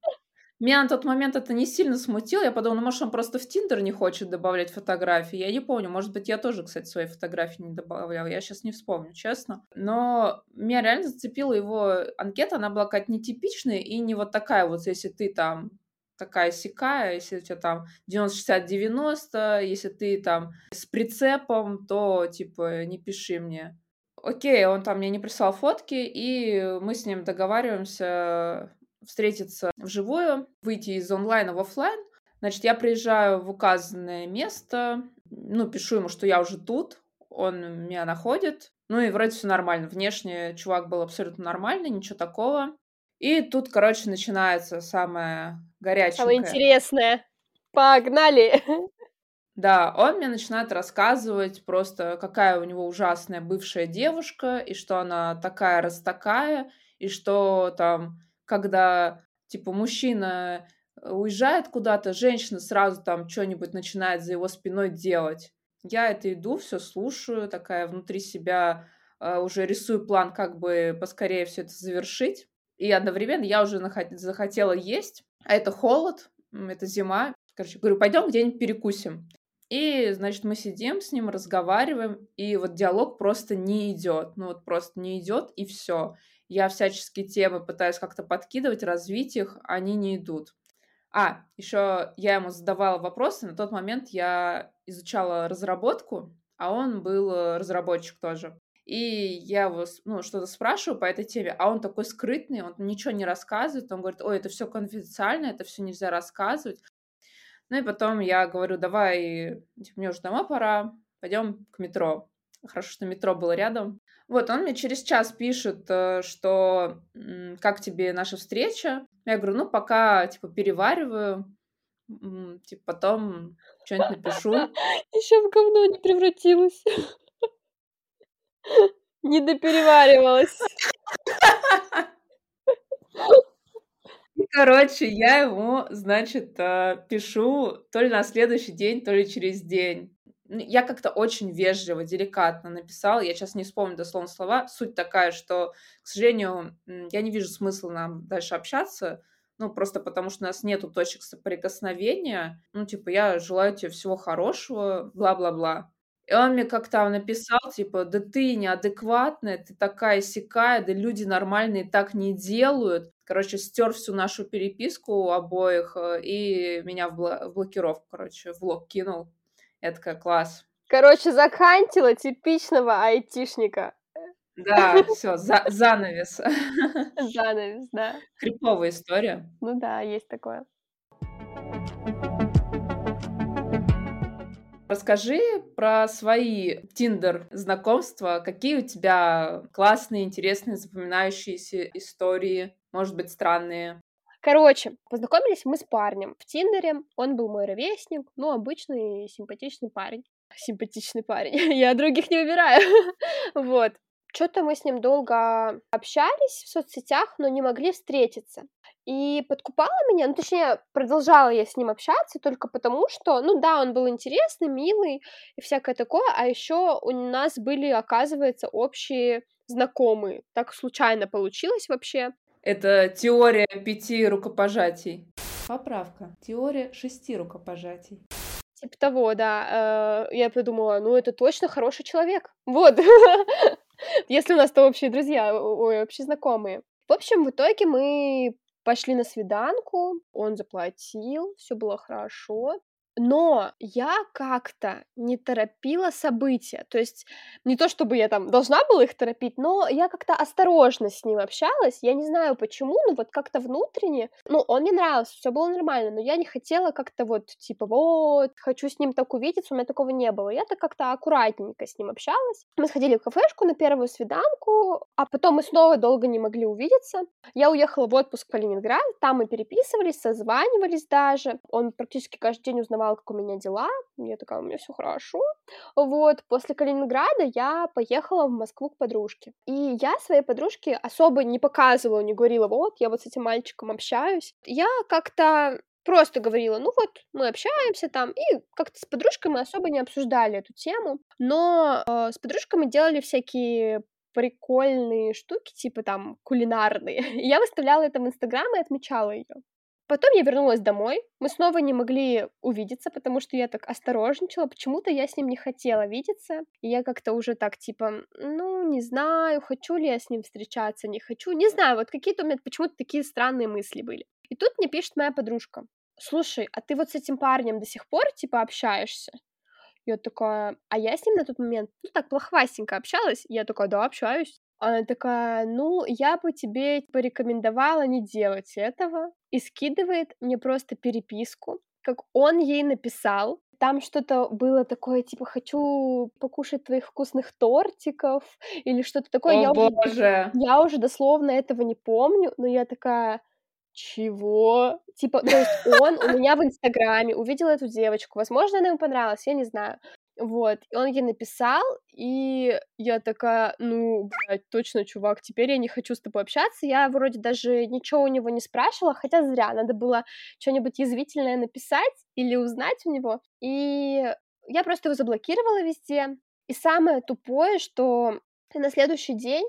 Меня 0.65 0.83
на 0.83 0.89
тот 0.89 1.05
момент 1.05 1.37
это 1.37 1.53
не 1.53 1.67
сильно 1.67 1.99
смутило. 1.99 2.43
Я 2.43 2.51
подумала, 2.51 2.79
ну, 2.79 2.87
может, 2.87 3.03
он 3.03 3.11
просто 3.11 3.39
в 3.39 3.47
Тиндер 3.47 3.83
не 3.83 3.93
хочет 3.93 4.31
добавлять 4.31 4.71
фотографии. 4.71 5.37
Я 5.37 5.53
не 5.53 5.61
помню. 5.61 5.91
Может 5.91 6.15
быть, 6.15 6.27
я 6.27 6.39
тоже, 6.39 6.63
кстати, 6.63 6.87
свои 6.87 7.05
фотографии 7.05 7.61
не 7.61 7.75
добавляла. 7.75 8.29
Я 8.29 8.41
сейчас 8.41 8.65
не 8.65 8.73
вспомню, 8.73 9.13
честно. 9.13 9.63
Но 9.75 10.43
меня 10.55 10.81
реально 10.81 11.09
зацепила 11.09 11.53
его 11.53 12.07
анкета. 12.17 12.57
Она 12.57 12.71
была 12.71 12.85
какая-то 12.85 13.13
нетипичная 13.13 13.81
и 13.81 13.99
не 13.99 14.15
вот 14.15 14.33
такая 14.33 14.67
вот, 14.67 14.87
если 14.87 15.11
ты 15.11 15.35
там 15.35 15.71
такая 16.17 16.51
сякая, 16.51 17.17
если 17.17 17.37
у 17.37 17.41
тебя 17.43 17.57
там 17.57 17.85
90-60-90, 18.11 19.67
если 19.67 19.91
ты 19.91 20.23
там 20.23 20.53
с 20.71 20.87
прицепом, 20.87 21.87
то, 21.87 22.27
типа, 22.27 22.87
не 22.87 22.97
пиши 22.97 23.39
мне. 23.39 23.79
Окей, 24.23 24.65
он 24.65 24.83
там 24.83 24.97
мне 24.97 25.11
не 25.11 25.19
прислал 25.19 25.53
фотки, 25.53 25.93
и 25.93 26.79
мы 26.81 26.95
с 26.95 27.05
ним 27.05 27.23
договариваемся 27.23 28.73
встретиться 29.07 29.71
вживую, 29.77 30.49
выйти 30.63 30.91
из 30.91 31.11
онлайна 31.11 31.53
в 31.53 31.59
офлайн. 31.59 31.99
Значит, 32.41 32.65
я 32.65 32.75
приезжаю 32.75 33.41
в 33.41 33.51
указанное 33.51 34.27
место, 34.27 35.03
ну, 35.31 35.69
пишу 35.69 35.97
ему, 35.97 36.09
что 36.09 36.27
я 36.27 36.41
уже 36.41 36.59
тут, 36.59 37.01
он 37.31 37.85
меня 37.85 38.05
находит. 38.05 38.71
Ну 38.89 39.01
и 39.01 39.11
вроде 39.11 39.31
все 39.31 39.47
нормально. 39.47 39.89
Внешне 39.89 40.55
чувак 40.55 40.89
был 40.89 41.03
абсолютно 41.03 41.45
нормальный, 41.45 41.91
ничего 41.91 42.17
такого. 42.17 42.77
И 43.19 43.41
тут, 43.43 43.71
короче, 43.71 44.11
начинается 44.11 44.81
самое 44.81 45.59
горячее. 45.81 46.19
Самое 46.19 46.39
интересное. 46.39 47.27
Погнали! 47.73 48.63
Да, 49.57 49.95
он 49.97 50.17
мне 50.17 50.27
начинает 50.27 50.73
рассказывать 50.73 51.65
просто, 51.65 52.17
какая 52.21 52.59
у 52.59 52.65
него 52.65 52.89
ужасная 52.89 53.41
бывшая 53.41 53.87
девушка, 53.87 54.59
и 54.59 54.75
что 54.75 54.99
она 54.99 55.37
такая 55.37 55.81
раз 55.81 56.03
такая, 56.03 56.73
и 56.99 57.07
что 57.07 57.73
там 57.79 58.19
когда, 58.45 59.25
типа, 59.47 59.73
мужчина 59.73 60.69
э, 61.01 61.11
уезжает 61.11 61.69
куда-то, 61.69 62.13
женщина 62.13 62.61
сразу 62.61 63.03
там 63.03 63.29
что-нибудь 63.29 63.73
начинает 63.73 64.23
за 64.23 64.33
его 64.33 64.49
спиной 64.49 64.91
делать. 64.91 65.53
Я 65.83 66.11
это 66.11 66.33
иду, 66.33 66.57
все 66.57 66.79
слушаю, 66.79 67.49
такая 67.49 67.87
внутри 67.87 68.21
себя 68.21 68.89
э, 69.21 69.39
уже 69.39 69.67
рисую 69.67 70.07
план, 70.07 70.33
как 70.33 70.59
бы 70.59 70.97
поскорее 70.99 71.45
все 71.45 71.63
это 71.63 71.73
завершить. 71.73 72.49
и 72.77 72.91
одновременно 72.91 73.45
я 73.45 73.63
уже 73.63 73.81
захотела 74.13 74.73
есть, 74.73 75.25
а 75.45 75.55
это 75.55 75.71
холод, 75.71 76.31
это 76.53 76.87
зима. 76.87 77.35
Короче, 77.55 77.79
говорю, 77.79 77.99
пойдем 77.99 78.29
где-нибудь 78.29 78.59
перекусим. 78.59 79.29
И, 79.71 80.13
значит, 80.13 80.45
мы 80.45 80.55
сидим 80.57 81.01
с 81.01 81.13
ним, 81.13 81.29
разговариваем, 81.29 82.29
и 82.37 82.57
вот 82.57 82.75
диалог 82.75 83.19
просто 83.19 83.57
не 83.57 83.93
идет. 83.93 84.37
Ну 84.37 84.49
вот 84.49 84.65
просто 84.65 85.01
не 85.01 85.21
идет, 85.21 85.51
и 85.57 85.65
все. 85.65 86.17
Я 86.49 86.69
всячески 86.69 87.27
темы 87.27 87.65
пытаюсь 87.65 87.99
как-то 87.99 88.23
подкидывать, 88.23 88.83
развить 88.83 89.37
их, 89.37 89.59
они 89.65 89.97
не 89.97 90.17
идут. 90.17 90.55
А, 91.11 91.45
еще 91.57 92.13
я 92.17 92.35
ему 92.35 92.51
задавала 92.51 92.99
вопросы. 92.99 93.47
На 93.47 93.57
тот 93.57 93.71
момент 93.71 94.09
я 94.09 94.73
изучала 94.87 95.49
разработку, 95.49 96.37
а 96.57 96.73
он 96.73 97.03
был 97.03 97.33
э, 97.33 97.59
разработчик 97.59 98.19
тоже. 98.19 98.59
И 98.85 98.97
я 98.97 99.63
его 99.65 99.85
ну, 100.05 100.23
что-то 100.23 100.47
спрашиваю 100.47 101.01
по 101.01 101.07
этой 101.07 101.25
теме, 101.25 101.53
а 101.59 101.71
он 101.71 101.81
такой 101.81 102.05
скрытный, 102.05 102.63
он 102.63 102.75
ничего 102.79 103.13
не 103.13 103.25
рассказывает, 103.25 103.91
он 103.91 104.01
говорит, 104.01 104.21
ой, 104.21 104.37
это 104.37 104.51
все 104.51 104.67
конфиденциально, 104.67 105.47
это 105.47 105.65
все 105.65 105.83
нельзя 105.83 106.11
рассказывать. 106.11 106.81
Ну 107.71 107.79
и 107.79 107.83
потом 107.83 108.21
я 108.21 108.47
говорю, 108.47 108.77
давай, 108.77 109.65
типа, 109.83 110.01
мне 110.01 110.11
уже 110.11 110.21
домой 110.21 110.47
пора, 110.47 110.93
пойдем 111.21 111.65
к 111.71 111.79
метро. 111.79 112.29
Хорошо, 112.67 112.91
что 112.91 113.07
метро 113.07 113.35
было 113.35 113.53
рядом. 113.53 114.01
Вот, 114.29 114.49
он 114.51 114.63
мне 114.63 114.75
через 114.75 115.03
час 115.03 115.33
пишет, 115.33 115.85
э, 115.89 116.23
что 116.23 117.03
как 117.61 117.81
тебе 117.81 118.13
наша 118.13 118.37
встреча. 118.37 119.07
Я 119.27 119.37
говорю, 119.39 119.57
ну, 119.59 119.69
пока, 119.69 120.27
типа, 120.27 120.49
перевариваю, 120.49 121.45
типа, 122.65 122.83
потом 122.87 123.57
что-нибудь 123.85 124.25
напишу. 124.25 124.53
Еще 125.13 125.41
в 125.47 125.51
говно 125.51 125.87
не 125.87 125.99
превратилась. 125.99 126.83
Не 129.23 129.41
допереваривалась. 129.41 130.59
Короче, 134.51 135.07
я 135.09 135.39
ему, 135.39 135.85
значит, 135.91 136.55
э, 136.59 137.05
пишу 137.09 137.79
то 137.93 138.01
ли 138.01 138.09
на 138.09 138.23
следующий 138.23 138.73
день, 138.73 139.03
то 139.05 139.13
ли 139.13 139.29
через 139.29 139.63
день. 139.63 140.14
Я 140.59 140.83
как-то 140.83 141.11
очень 141.11 141.51
вежливо, 141.53 142.05
деликатно 142.05 142.71
написала. 142.71 143.21
Я 143.21 143.35
сейчас 143.35 143.55
не 143.55 143.65
вспомню 143.65 143.97
дословно 143.97 144.29
слова. 144.29 144.69
Суть 144.69 144.95
такая, 144.95 145.33
что, 145.33 145.73
к 146.03 146.07
сожалению, 146.07 146.77
я 146.87 147.23
не 147.23 147.31
вижу 147.31 147.49
смысла 147.49 147.91
нам 147.91 148.27
дальше 148.27 148.55
общаться. 148.55 149.23
Ну, 149.59 149.71
просто 149.73 150.01
потому 150.01 150.31
что 150.31 150.45
у 150.45 150.47
нас 150.49 150.63
нету 150.65 150.91
точек 150.91 151.23
соприкосновения. 151.23 152.61
Ну, 152.73 152.87
типа, 152.87 153.09
я 153.11 153.39
желаю 153.39 153.75
тебе 153.77 153.91
всего 153.91 154.17
хорошего, 154.17 155.11
бла-бла-бла. 155.15 155.91
И 156.27 156.35
он 156.35 156.53
мне 156.55 156.65
как-то 156.65 157.09
написал, 157.11 157.59
типа, 157.75 158.05
да 158.07 158.19
ты 158.21 158.57
неадекватная, 158.57 159.59
ты 159.59 159.75
такая 159.75 160.23
сякая, 160.23 160.83
да 160.85 160.93
люди 160.95 161.25
нормальные 161.25 161.89
так 161.91 162.15
не 162.15 162.35
делают. 162.35 163.13
Короче, 163.25 163.59
стер 163.59 163.93
всю 163.93 164.15
нашу 164.15 164.45
переписку 164.45 165.31
обоих 165.33 165.97
э, 165.97 166.21
и 166.23 166.83
меня 166.83 167.09
в, 167.11 167.21
бла- 167.21 167.49
в 167.49 167.53
блокировку, 167.55 168.07
короче, 168.11 168.53
в 168.55 168.61
блок 168.61 168.89
кинул. 168.89 169.29
Я 169.85 169.93
такая, 169.93 170.15
класс. 170.15 170.65
Короче, 170.89 171.31
закантила 171.31 172.15
типичного 172.15 173.05
айтишника. 173.05 173.95
Да, 174.57 175.03
все, 175.15 175.37
за- 175.37 175.67
занавес. 175.67 176.41
Занавес, 177.21 177.91
да. 177.93 178.15
Криповая 178.39 178.89
история. 178.89 179.47
Ну 179.61 179.79
да, 179.79 180.01
есть 180.01 180.27
такое. 180.27 180.65
Расскажи 184.89 185.39
про 185.77 186.09
свои 186.09 186.79
Тиндер 186.95 187.47
знакомства. 187.51 188.41
Какие 188.43 188.77
у 188.79 188.83
тебя 188.87 189.65
классные, 189.75 190.25
интересные, 190.25 190.79
запоминающиеся 190.79 191.83
истории, 191.93 192.75
может 192.91 193.15
быть, 193.17 193.31
странные? 193.31 194.01
Короче, 194.45 194.97
познакомились 195.09 195.65
мы 195.65 195.79
с 195.79 195.85
парнем 195.85 196.37
в 196.39 196.45
Тиндере. 196.45 196.97
Он 197.17 197.35
был 197.35 197.49
мой 197.49 197.65
ровесник, 197.65 198.29
ну, 198.37 198.51
обычный 198.51 199.27
симпатичный 199.27 199.89
парень. 199.89 200.23
Симпатичный 200.55 201.23
парень. 201.23 201.55
Я 201.73 201.95
других 201.95 202.31
не 202.31 202.37
выбираю. 202.37 202.83
вот. 203.55 203.95
Что-то 204.35 204.63
мы 204.63 204.75
с 204.75 204.85
ним 204.85 205.01
долго 205.01 205.81
общались 205.91 206.63
в 206.63 206.69
соцсетях, 206.69 207.35
но 207.39 207.49
не 207.49 207.63
могли 207.63 207.93
встретиться. 207.93 208.65
И 209.07 209.43
подкупала 209.49 209.97
меня, 210.13 210.27
ну, 210.27 210.35
точнее, 210.35 210.79
продолжала 210.93 211.49
я 211.49 211.65
с 211.65 211.79
ним 211.79 211.89
общаться 211.89 212.39
только 212.39 212.69
потому, 212.69 213.09
что, 213.09 213.41
ну 213.41 213.61
да, 213.61 213.81
он 213.81 213.95
был 213.95 214.09
интересный, 214.09 214.69
милый 214.69 215.23
и 215.57 215.61
всякое 215.63 215.95
такое, 215.95 216.29
а 216.37 216.47
еще 216.47 216.99
у 217.01 217.13
нас 217.13 217.59
были, 217.59 217.87
оказывается, 217.87 218.69
общие 218.69 219.45
знакомые. 219.69 220.43
Так 220.53 220.75
случайно 220.75 221.27
получилось 221.29 221.89
вообще. 221.89 222.33
Это 222.65 223.11
теория 223.11 223.67
пяти 223.85 224.27
рукопожатий. 224.27 225.29
Поправка. 225.69 226.35
Теория 226.41 226.91
шести 226.95 227.37
рукопожатий. 227.37 228.23
Типа 228.81 228.97
того, 228.99 229.35
да. 229.35 230.29
Э, 230.31 230.35
я 230.35 230.49
подумала, 230.49 230.99
ну 230.99 231.15
это 231.15 231.33
точно 231.33 231.69
хороший 231.69 232.05
человек. 232.05 232.55
Вот. 232.65 232.99
Если 234.29 234.55
у 234.55 234.57
нас-то 234.57 234.87
общие 234.87 235.11
друзья, 235.11 235.55
ой, 235.55 236.03
общие 236.03 236.25
знакомые. 236.25 236.81
В 237.07 237.13
общем, 237.13 237.45
в 237.45 237.51
итоге 237.51 237.85
мы 237.85 238.57
пошли 238.83 239.15
на 239.15 239.25
свиданку, 239.25 240.21
он 240.33 240.57
заплатил, 240.57 241.55
все 241.59 241.75
было 241.75 241.99
хорошо 241.99 242.81
но 243.17 243.73
я 243.79 244.13
как-то 244.33 245.05
не 245.17 245.37
торопила 245.37 246.11
события. 246.11 246.87
То 246.89 246.99
есть 246.99 247.27
не 247.65 247.77
то, 247.77 247.89
чтобы 247.89 248.17
я 248.17 248.29
там 248.29 248.51
должна 248.51 248.85
была 248.89 249.05
их 249.05 249.15
торопить, 249.15 249.57
но 249.57 249.87
я 249.89 250.09
как-то 250.09 250.35
осторожно 250.35 251.11
с 251.11 251.25
ним 251.25 251.39
общалась. 251.39 251.99
Я 252.03 252.15
не 252.15 252.25
знаю 252.25 252.57
почему, 252.57 252.97
но 253.09 253.15
вот 253.15 253.29
как-то 253.31 253.61
внутренне, 253.61 254.31
ну, 254.49 254.65
он 254.67 254.83
мне 254.83 254.93
нравился, 254.93 255.35
все 255.37 255.51
было 255.51 255.69
нормально, 255.69 256.11
но 256.11 256.21
я 256.21 256.37
не 256.37 256.45
хотела 256.45 256.91
как-то 256.91 257.25
вот, 257.25 257.47
типа, 257.47 257.87
вот, 257.87 258.53
хочу 258.57 258.89
с 258.89 258.99
ним 258.99 259.13
так 259.13 259.33
увидеться, 259.35 259.75
у 259.75 259.77
меня 259.77 259.87
такого 259.87 260.11
не 260.11 260.31
было. 260.33 260.49
Я 260.51 260.65
так 260.65 260.79
как-то 260.79 261.13
аккуратненько 261.13 261.87
с 261.87 261.99
ним 261.99 262.11
общалась. 262.11 262.67
Мы 262.77 262.89
сходили 262.89 263.17
в 263.17 263.23
кафешку 263.23 263.65
на 263.65 263.75
первую 263.75 264.09
свиданку, 264.09 265.07
а 265.17 265.27
потом 265.27 265.55
мы 265.55 265.63
снова 265.63 265.97
долго 265.97 266.27
не 266.27 266.39
могли 266.39 266.67
увидеться. 266.67 267.23
Я 267.55 267.71
уехала 267.71 268.07
в 268.07 268.15
отпуск 268.15 268.49
в 268.49 268.51
Калининград, 268.51 269.03
там 269.21 269.39
мы 269.39 269.47
переписывались, 269.47 270.21
созванивались 270.21 271.07
даже. 271.07 271.61
Он 271.71 271.93
практически 271.93 272.37
каждый 272.39 272.65
день 272.65 272.81
узнавал 272.81 273.04
узнавала, 273.05 273.17
как 273.17 273.31
у 273.31 273.35
меня 273.35 273.57
дела. 273.57 273.89
Я 274.17 274.37
такая, 274.37 274.61
у 274.61 274.63
меня 274.63 274.77
все 274.79 274.93
хорошо. 274.93 275.41
Вот, 275.97 276.43
после 276.49 276.75
Калининграда 276.75 277.51
я 277.55 277.87
поехала 277.95 278.47
в 278.47 278.51
Москву 278.51 278.91
к 278.91 278.97
подружке. 278.99 279.53
И 279.67 279.97
я 280.01 280.19
своей 280.21 280.43
подружке 280.43 280.97
особо 280.97 281.45
не 281.45 281.59
показывала, 281.59 282.21
не 282.21 282.35
говорила, 282.35 282.69
вот, 282.69 283.01
я 283.01 283.09
вот 283.09 283.21
с 283.21 283.27
этим 283.27 283.43
мальчиком 283.43 283.91
общаюсь. 283.91 284.55
Я 284.67 284.87
как-то 285.09 285.81
просто 286.05 286.41
говорила, 286.41 286.79
ну 286.79 286.93
вот, 286.97 287.11
мы 287.33 287.49
общаемся 287.49 288.09
там, 288.09 288.31
и 288.31 288.61
как-то 288.77 288.99
с 288.99 289.05
подружкой 289.07 289.53
мы 289.53 289.61
особо 289.61 289.91
не 289.91 290.01
обсуждали 290.01 290.59
эту 290.59 290.75
тему, 290.75 291.19
но 291.39 292.03
э, 292.07 292.31
с 292.31 292.39
подружкой 292.39 292.81
мы 292.81 292.91
делали 292.91 293.21
всякие 293.21 294.03
прикольные 294.35 295.33
штуки, 295.33 295.73
типа 295.75 296.03
там 296.03 296.37
кулинарные. 296.43 297.25
я 297.49 297.59
выставляла 297.59 298.03
это 298.03 298.21
в 298.21 298.27
Инстаграм 298.27 298.67
и 298.77 298.81
отмечала 298.81 299.31
ее. 299.31 299.55
Потом 300.07 300.31
я 300.35 300.43
вернулась 300.43 300.81
домой, 300.81 301.23
мы 301.41 301.49
снова 301.49 301.79
не 301.79 301.95
могли 301.95 302.49
увидеться, 302.61 303.11
потому 303.11 303.41
что 303.41 303.57
я 303.57 303.69
так 303.69 303.89
осторожничала, 303.89 304.67
почему-то 304.67 305.11
я 305.11 305.27
с 305.27 305.37
ним 305.37 305.49
не 305.49 305.57
хотела 305.57 306.07
видеться, 306.07 306.61
и 306.83 306.89
я 306.89 307.03
как-то 307.03 307.33
уже 307.33 307.55
так, 307.55 307.79
типа, 307.79 308.25
ну, 308.39 308.87
не 308.87 309.01
знаю, 309.01 309.63
хочу 309.63 309.97
ли 309.97 310.07
я 310.07 310.19
с 310.19 310.29
ним 310.29 310.43
встречаться, 310.43 311.09
не 311.09 311.21
хочу, 311.21 311.53
не 311.53 311.71
знаю, 311.71 311.97
вот 311.97 312.11
какие-то 312.11 312.43
у 312.43 312.47
меня 312.47 312.59
почему-то 312.63 312.95
такие 312.97 313.25
странные 313.25 313.67
мысли 313.67 314.03
были. 314.03 314.27
И 314.51 314.57
тут 314.57 314.71
мне 314.77 314.89
пишет 314.89 315.17
моя 315.17 315.33
подружка, 315.33 315.85
слушай, 316.21 316.69
а 316.73 316.83
ты 316.83 316.97
вот 316.97 317.11
с 317.11 317.15
этим 317.15 317.39
парнем 317.39 317.81
до 317.81 317.87
сих 317.87 318.07
пор, 318.09 318.25
типа, 318.37 318.61
общаешься? 318.61 319.33
Я 320.07 320.19
такая, 320.19 320.77
а 320.91 320.99
я 320.99 321.17
с 321.17 321.25
ним 321.25 321.37
на 321.37 321.45
тот 321.47 321.59
момент, 321.59 321.91
ну, 322.03 322.11
так, 322.13 322.29
плохвастенько 322.29 322.97
общалась. 322.97 323.47
Я 323.49 323.65
такая, 323.65 323.89
да, 323.89 324.05
общаюсь. 324.05 324.61
Она 324.79 325.05
такая, 325.05 325.67
ну, 325.67 326.05
я 326.07 326.37
бы 326.37 326.53
тебе 326.53 327.03
порекомендовала 327.13 328.07
не 328.07 328.23
делать 328.23 328.73
этого. 328.77 329.33
И 329.51 329.59
скидывает 329.59 330.35
мне 330.41 330.59
просто 330.59 330.97
переписку, 330.97 331.81
как 332.03 332.23
он 332.33 332.59
ей 332.59 332.83
написал. 332.83 333.61
Там 333.79 334.01
что-то 334.01 334.49
было 334.49 334.85
такое, 334.85 335.23
типа, 335.23 335.45
хочу 335.45 336.31
покушать 336.41 336.85
твоих 336.85 337.07
вкусных 337.07 337.53
тортиков 337.53 338.43
или 338.85 339.03
что-то 339.03 339.31
такое. 339.31 339.59
О, 339.59 339.63
я 339.63 339.73
боже! 339.73 339.93
Уже, 340.07 340.51
я 340.55 340.83
уже 340.83 340.99
дословно 340.99 341.51
этого 341.51 341.83
не 341.83 341.95
помню, 341.95 342.53
но 342.57 342.67
я 342.67 342.85
такая, 342.85 343.41
чего? 343.95 345.01
Типа, 345.15 345.41
то 345.41 345.57
есть 345.57 346.01
он 346.01 346.19
у 346.19 346.39
меня 346.39 346.57
в 346.57 346.65
Инстаграме 346.65 347.37
увидел 347.37 347.69
эту 347.69 347.87
девочку. 347.87 348.39
Возможно, 348.39 348.79
она 348.79 348.89
ему 348.89 348.99
понравилась, 348.99 349.47
я 349.47 349.55
не 349.55 349.65
знаю. 349.65 349.99
Вот, 350.37 350.81
и 350.91 350.97
он 350.97 351.07
ей 351.07 351.23
написал, 351.23 351.83
и 352.13 352.79
я 352.99 353.21
такая, 353.21 353.77
ну, 353.79 354.29
блядь, 354.49 354.69
точно, 354.69 355.05
чувак, 355.05 355.41
теперь 355.43 355.71
я 355.71 355.77
не 355.79 355.87
хочу 355.87 356.15
с 356.17 356.21
тобой 356.21 356.43
общаться. 356.43 356.87
Я 356.87 357.09
вроде 357.09 357.39
даже 357.39 357.87
ничего 357.87 358.23
у 358.23 358.27
него 358.27 358.51
не 358.51 358.61
спрашивала, 358.61 359.15
хотя 359.15 359.45
зря, 359.45 359.73
надо 359.73 359.95
было 359.95 360.25
что-нибудь 360.59 360.99
язвительное 360.99 361.57
написать 361.57 362.13
или 362.35 362.57
узнать 362.57 362.99
у 363.07 363.13
него. 363.13 363.41
И 363.61 364.25
я 364.67 364.83
просто 364.83 365.09
его 365.09 365.15
заблокировала 365.15 365.83
везде. 365.85 366.37
И 366.67 366.73
самое 366.75 367.21
тупое, 367.21 367.79
что 367.79 368.41
на 368.75 368.91
следующий 368.91 369.35
день 369.35 369.67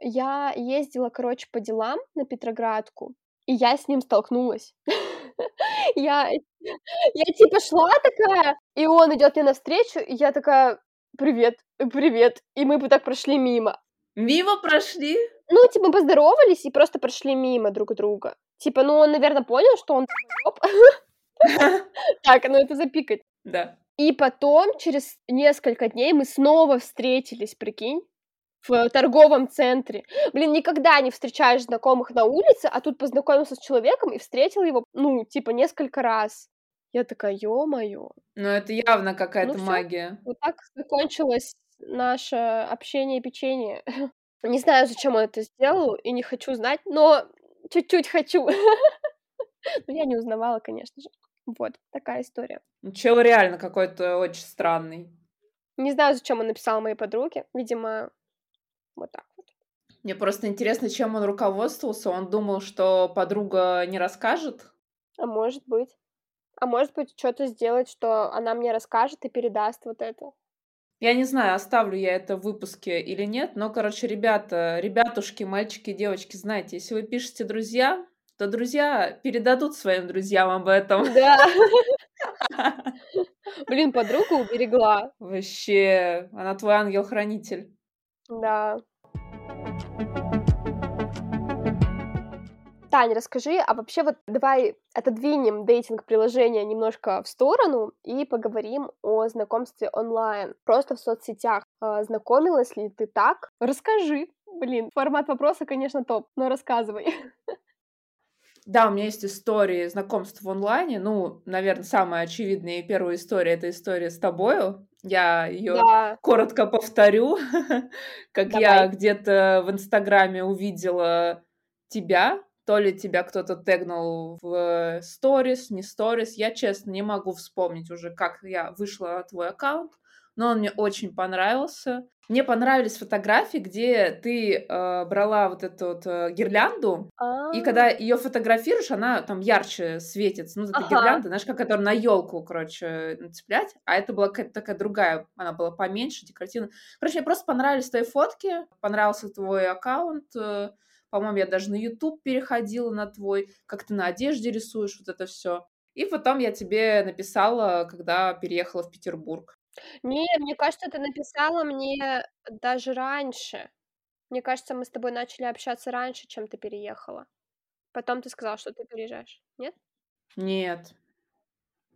Я 0.00 0.52
ездила, 0.56 1.10
короче, 1.10 1.48
по 1.52 1.60
делам 1.60 1.98
на 2.14 2.26
Петроградку, 2.26 3.14
и 3.46 3.54
я 3.54 3.76
с 3.76 3.88
ним 3.88 4.00
столкнулась. 4.02 4.74
Я 5.96 6.30
я 7.14 7.24
типа 7.34 7.60
шла 7.60 7.90
такая, 8.02 8.58
и 8.76 8.86
он 8.86 9.14
идет 9.14 9.36
мне 9.36 9.44
навстречу, 9.44 10.00
и 10.00 10.14
я 10.14 10.32
такая: 10.32 10.78
"Привет, 11.18 11.56
привет". 11.92 12.40
И 12.56 12.64
мы 12.64 12.78
бы 12.78 12.88
так 12.88 13.04
прошли 13.04 13.38
мимо. 13.38 13.80
Мимо 14.16 14.56
прошли? 14.62 15.16
Ну, 15.50 15.68
типа, 15.72 15.92
поздоровались 15.92 16.64
и 16.64 16.70
просто 16.70 16.98
прошли 16.98 17.34
мимо 17.34 17.70
друг 17.70 17.94
друга. 17.94 18.34
Типа, 18.58 18.82
ну, 18.82 18.94
он, 18.94 19.12
наверно, 19.12 19.44
понял, 19.44 19.76
что 19.76 19.94
он. 19.94 20.06
Так, 22.22 22.48
ну 22.48 22.56
это 22.58 22.74
запикать. 22.74 23.20
Да. 23.44 23.78
И 23.98 24.12
потом, 24.12 24.78
через 24.78 25.18
несколько 25.28 25.88
дней, 25.88 26.12
мы 26.12 26.24
снова 26.24 26.78
встретились, 26.78 27.54
прикинь, 27.54 28.00
в 28.68 28.88
торговом 28.90 29.48
центре. 29.48 30.04
Блин, 30.32 30.52
никогда 30.52 31.00
не 31.00 31.10
встречаешь 31.10 31.62
знакомых 31.64 32.10
на 32.10 32.24
улице, 32.24 32.66
а 32.72 32.80
тут 32.80 32.98
познакомился 32.98 33.54
с 33.56 33.58
человеком 33.58 34.12
и 34.12 34.18
встретил 34.18 34.62
его, 34.64 34.84
ну, 34.94 35.24
типа, 35.24 35.50
несколько 35.50 36.02
раз. 36.02 36.48
Я 36.92 37.04
такая: 37.04 37.32
"Ё-моё". 37.34 38.10
Ну, 38.36 38.48
это 38.48 38.72
явно 38.74 39.14
Ну 39.14 39.16
какая-то 39.16 39.58
всё, 39.58 39.66
магия. 39.66 40.18
вот 40.24 40.38
так 40.40 40.56
закончилось 40.74 41.54
наше 41.78 42.36
общение-печение. 42.36 43.82
Не 44.42 44.58
знаю, 44.58 44.86
зачем 44.86 45.14
он 45.16 45.22
это 45.22 45.42
сделал, 45.42 45.94
и 45.96 46.12
не 46.12 46.22
хочу 46.22 46.54
знать, 46.54 46.80
но 46.86 47.24
чуть-чуть 47.70 48.08
хочу. 48.08 48.46
Но 49.88 49.94
я 49.94 50.04
не 50.06 50.16
узнавала, 50.16 50.60
конечно 50.60 51.02
же. 51.02 51.08
Вот 51.58 51.74
такая 51.92 52.22
история. 52.22 52.60
Ну, 52.82 52.92
чел 52.92 53.20
реально 53.20 53.58
какой-то 53.58 54.18
очень 54.18 54.42
странный. 54.42 55.08
Не 55.78 55.92
знаю, 55.92 56.14
зачем 56.14 56.40
он 56.40 56.46
написал 56.46 56.80
моей 56.80 56.94
подруге. 56.96 57.44
Видимо, 57.54 58.10
вот 58.96 59.12
так 59.12 59.26
вот. 59.36 59.46
Мне 60.02 60.14
просто 60.14 60.46
интересно, 60.46 60.88
чем 60.88 61.14
он 61.16 61.24
руководствовался. 61.24 62.10
Он 62.10 62.30
думал, 62.30 62.60
что 62.60 63.08
подруга 63.08 63.84
не 63.86 63.98
расскажет? 63.98 64.70
А 65.18 65.26
может 65.26 65.62
быть. 65.66 65.90
А 66.60 66.66
может 66.66 66.94
быть, 66.94 67.14
чё-то 67.16 67.46
сделать, 67.46 67.88
что 67.88 68.32
она 68.32 68.54
мне 68.54 68.72
расскажет 68.72 69.24
и 69.24 69.28
передаст 69.28 69.84
вот 69.84 70.00
это. 70.00 70.32
Я 71.00 71.12
не 71.12 71.24
знаю, 71.24 71.54
оставлю 71.54 71.98
я 71.98 72.16
это 72.16 72.36
в 72.38 72.42
выпуске 72.42 73.00
или 73.02 73.24
нет, 73.24 73.52
но, 73.54 73.68
короче, 73.68 74.06
ребята, 74.06 74.78
ребятушки, 74.80 75.44
мальчики, 75.44 75.92
девочки, 75.92 76.36
знаете, 76.36 76.76
если 76.76 76.94
вы 76.94 77.02
пишете 77.02 77.44
друзья, 77.44 78.06
то 78.38 78.46
друзья 78.46 79.10
передадут 79.22 79.76
своим 79.76 80.06
друзьям 80.06 80.48
об 80.48 80.68
этом. 80.68 81.04
Да. 81.12 81.36
Блин, 83.68 83.92
подругу 83.92 84.36
уберегла. 84.36 85.12
Вообще, 85.18 86.28
она 86.32 86.54
твой 86.54 86.74
ангел-хранитель. 86.74 87.75
Да. 88.28 88.78
Тань, 92.90 93.12
расскажи, 93.12 93.58
а 93.58 93.74
вообще 93.74 94.02
вот 94.04 94.16
давай 94.26 94.76
отодвинем 94.94 95.66
дейтинг-приложения 95.66 96.64
немножко 96.64 97.22
в 97.22 97.28
сторону 97.28 97.92
и 98.04 98.24
поговорим 98.24 98.90
о 99.02 99.28
знакомстве 99.28 99.90
онлайн, 99.92 100.54
просто 100.64 100.94
в 100.94 101.00
соцсетях. 101.00 101.64
А, 101.80 102.04
знакомилась 102.04 102.76
ли 102.76 102.88
ты 102.88 103.06
так? 103.06 103.50
Расскажи. 103.60 104.28
Блин, 104.46 104.90
формат 104.94 105.28
вопроса, 105.28 105.66
конечно, 105.66 106.04
топ, 106.04 106.28
но 106.36 106.48
рассказывай. 106.48 107.06
Да, 108.64 108.88
у 108.88 108.90
меня 108.90 109.04
есть 109.04 109.24
истории 109.24 109.86
знакомств 109.86 110.42
в 110.42 110.50
онлайне. 110.50 110.98
Ну, 110.98 111.40
наверно, 111.46 111.84
самая 111.84 112.24
очевидная 112.24 112.80
и 112.80 112.82
первая 112.82 113.14
история- 113.14 113.52
это 113.52 113.70
история 113.70 114.10
с 114.10 114.18
тобою. 114.18 114.88
Я 115.08 115.46
её 115.46 115.74
Да. 115.74 116.18
коротко 116.20 116.66
повторю. 116.66 117.38
Как 118.32 118.54
я 118.54 118.86
Давай. 118.86 118.88
где-то 118.88 119.62
в 119.64 119.70
"Инстаграме" 119.70 120.42
увидела 120.44 121.44
тебя, 121.88 122.42
то 122.66 122.78
ли 122.78 122.92
тебя 122.98 123.22
кто-то 123.22 123.54
тегнул 123.56 124.38
в 124.42 125.00
сторис, 125.02 125.70
не 125.70 125.82
сторис. 125.82 126.34
Я, 126.36 126.50
честно, 126.52 126.90
не 126.90 127.02
могу 127.02 127.32
вспомнить 127.32 127.90
уже, 127.90 128.10
как 128.12 128.40
я 128.42 128.72
вышла 128.76 129.08
на 129.18 129.22
твой 129.22 129.48
аккаунт, 129.50 129.92
но 130.34 130.48
он 130.48 130.58
мне 130.58 130.72
очень 130.72 131.14
понравился. 131.14 132.08
Мне 132.30 132.42
понравились 132.42 132.96
фотографии, 132.96 133.58
где 133.58 134.10
ты, 134.10 134.54
э, 134.56 135.04
брала 135.04 135.48
вот 135.48 135.62
эту 135.62 135.86
вот, 135.88 136.06
э, 136.06 136.32
гирлянду, 136.32 137.08
и 137.50 137.60
когда 137.60 137.86
А. 137.86 137.96
её 138.00 138.16
фотографируешь, 138.18 138.90
она 138.90 139.22
там 139.22 139.38
ярче 139.38 140.00
светится. 140.00 140.58
Ну, 140.60 140.66
эта 140.68 140.82
Ага. 140.82 140.82
гирлянда, 140.82 141.28
знаешь, 141.28 141.44
как 141.44 141.56
которую 141.56 141.84
на 141.84 141.92
ёлку, 141.92 142.42
короче, 142.42 143.16
нацеплять, 143.20 143.76
а 143.84 143.94
это 143.94 144.12
была 144.12 144.26
какая-то 144.28 144.52
такая 144.52 144.76
другая, 144.76 145.28
она 145.36 145.52
была 145.52 145.70
поменьше, 145.70 146.26
декоративная. 146.26 146.70
Короче, 146.98 147.18
мне 147.20 147.24
просто 147.24 147.44
понравились 147.44 147.88
твои 147.90 148.02
фотки, 148.02 148.66
понравился 148.80 149.28
твой 149.28 149.68
аккаунт. 149.68 150.34
Э, 150.34 150.70
по-моему, 151.10 151.36
я 151.38 151.46
даже 151.46 151.70
на 151.70 151.76
"Ютуб" 151.76 152.20
переходила 152.24 152.90
на 152.90 153.06
твой, 153.06 153.54
как 153.66 153.84
ты 153.84 153.94
на 153.94 154.06
одежде 154.06 154.50
рисуешь, 154.50 154.98
вот 154.98 155.08
это 155.08 155.26
всё. 155.26 155.68
И 155.94 156.04
потом 156.04 156.38
я 156.40 156.50
тебе 156.50 157.04
написала, 157.04 157.86
когда 157.88 158.34
переехала 158.34 158.82
в 158.82 158.90
Петербург. 158.90 159.56
Не, 160.02 160.26
мне 160.38 160.54
кажется, 160.54 160.88
ты 160.90 160.98
написала 160.98 161.64
мне 161.64 162.24
даже 162.50 162.92
раньше. 162.94 163.70
Мне 164.30 164.42
кажется, 164.42 164.74
мы 164.74 164.84
с 164.84 164.90
тобой 164.90 165.12
начали 165.12 165.46
общаться 165.46 165.90
раньше, 165.92 166.26
чем 166.28 166.48
ты 166.48 166.58
переехала. 166.58 167.26
Потом 167.92 168.22
ты 168.22 168.30
сказала, 168.30 168.58
что 168.58 168.72
ты 168.72 168.84
переезжаешь. 168.86 169.42
Нет? 169.58 169.74
Нет. 170.36 170.94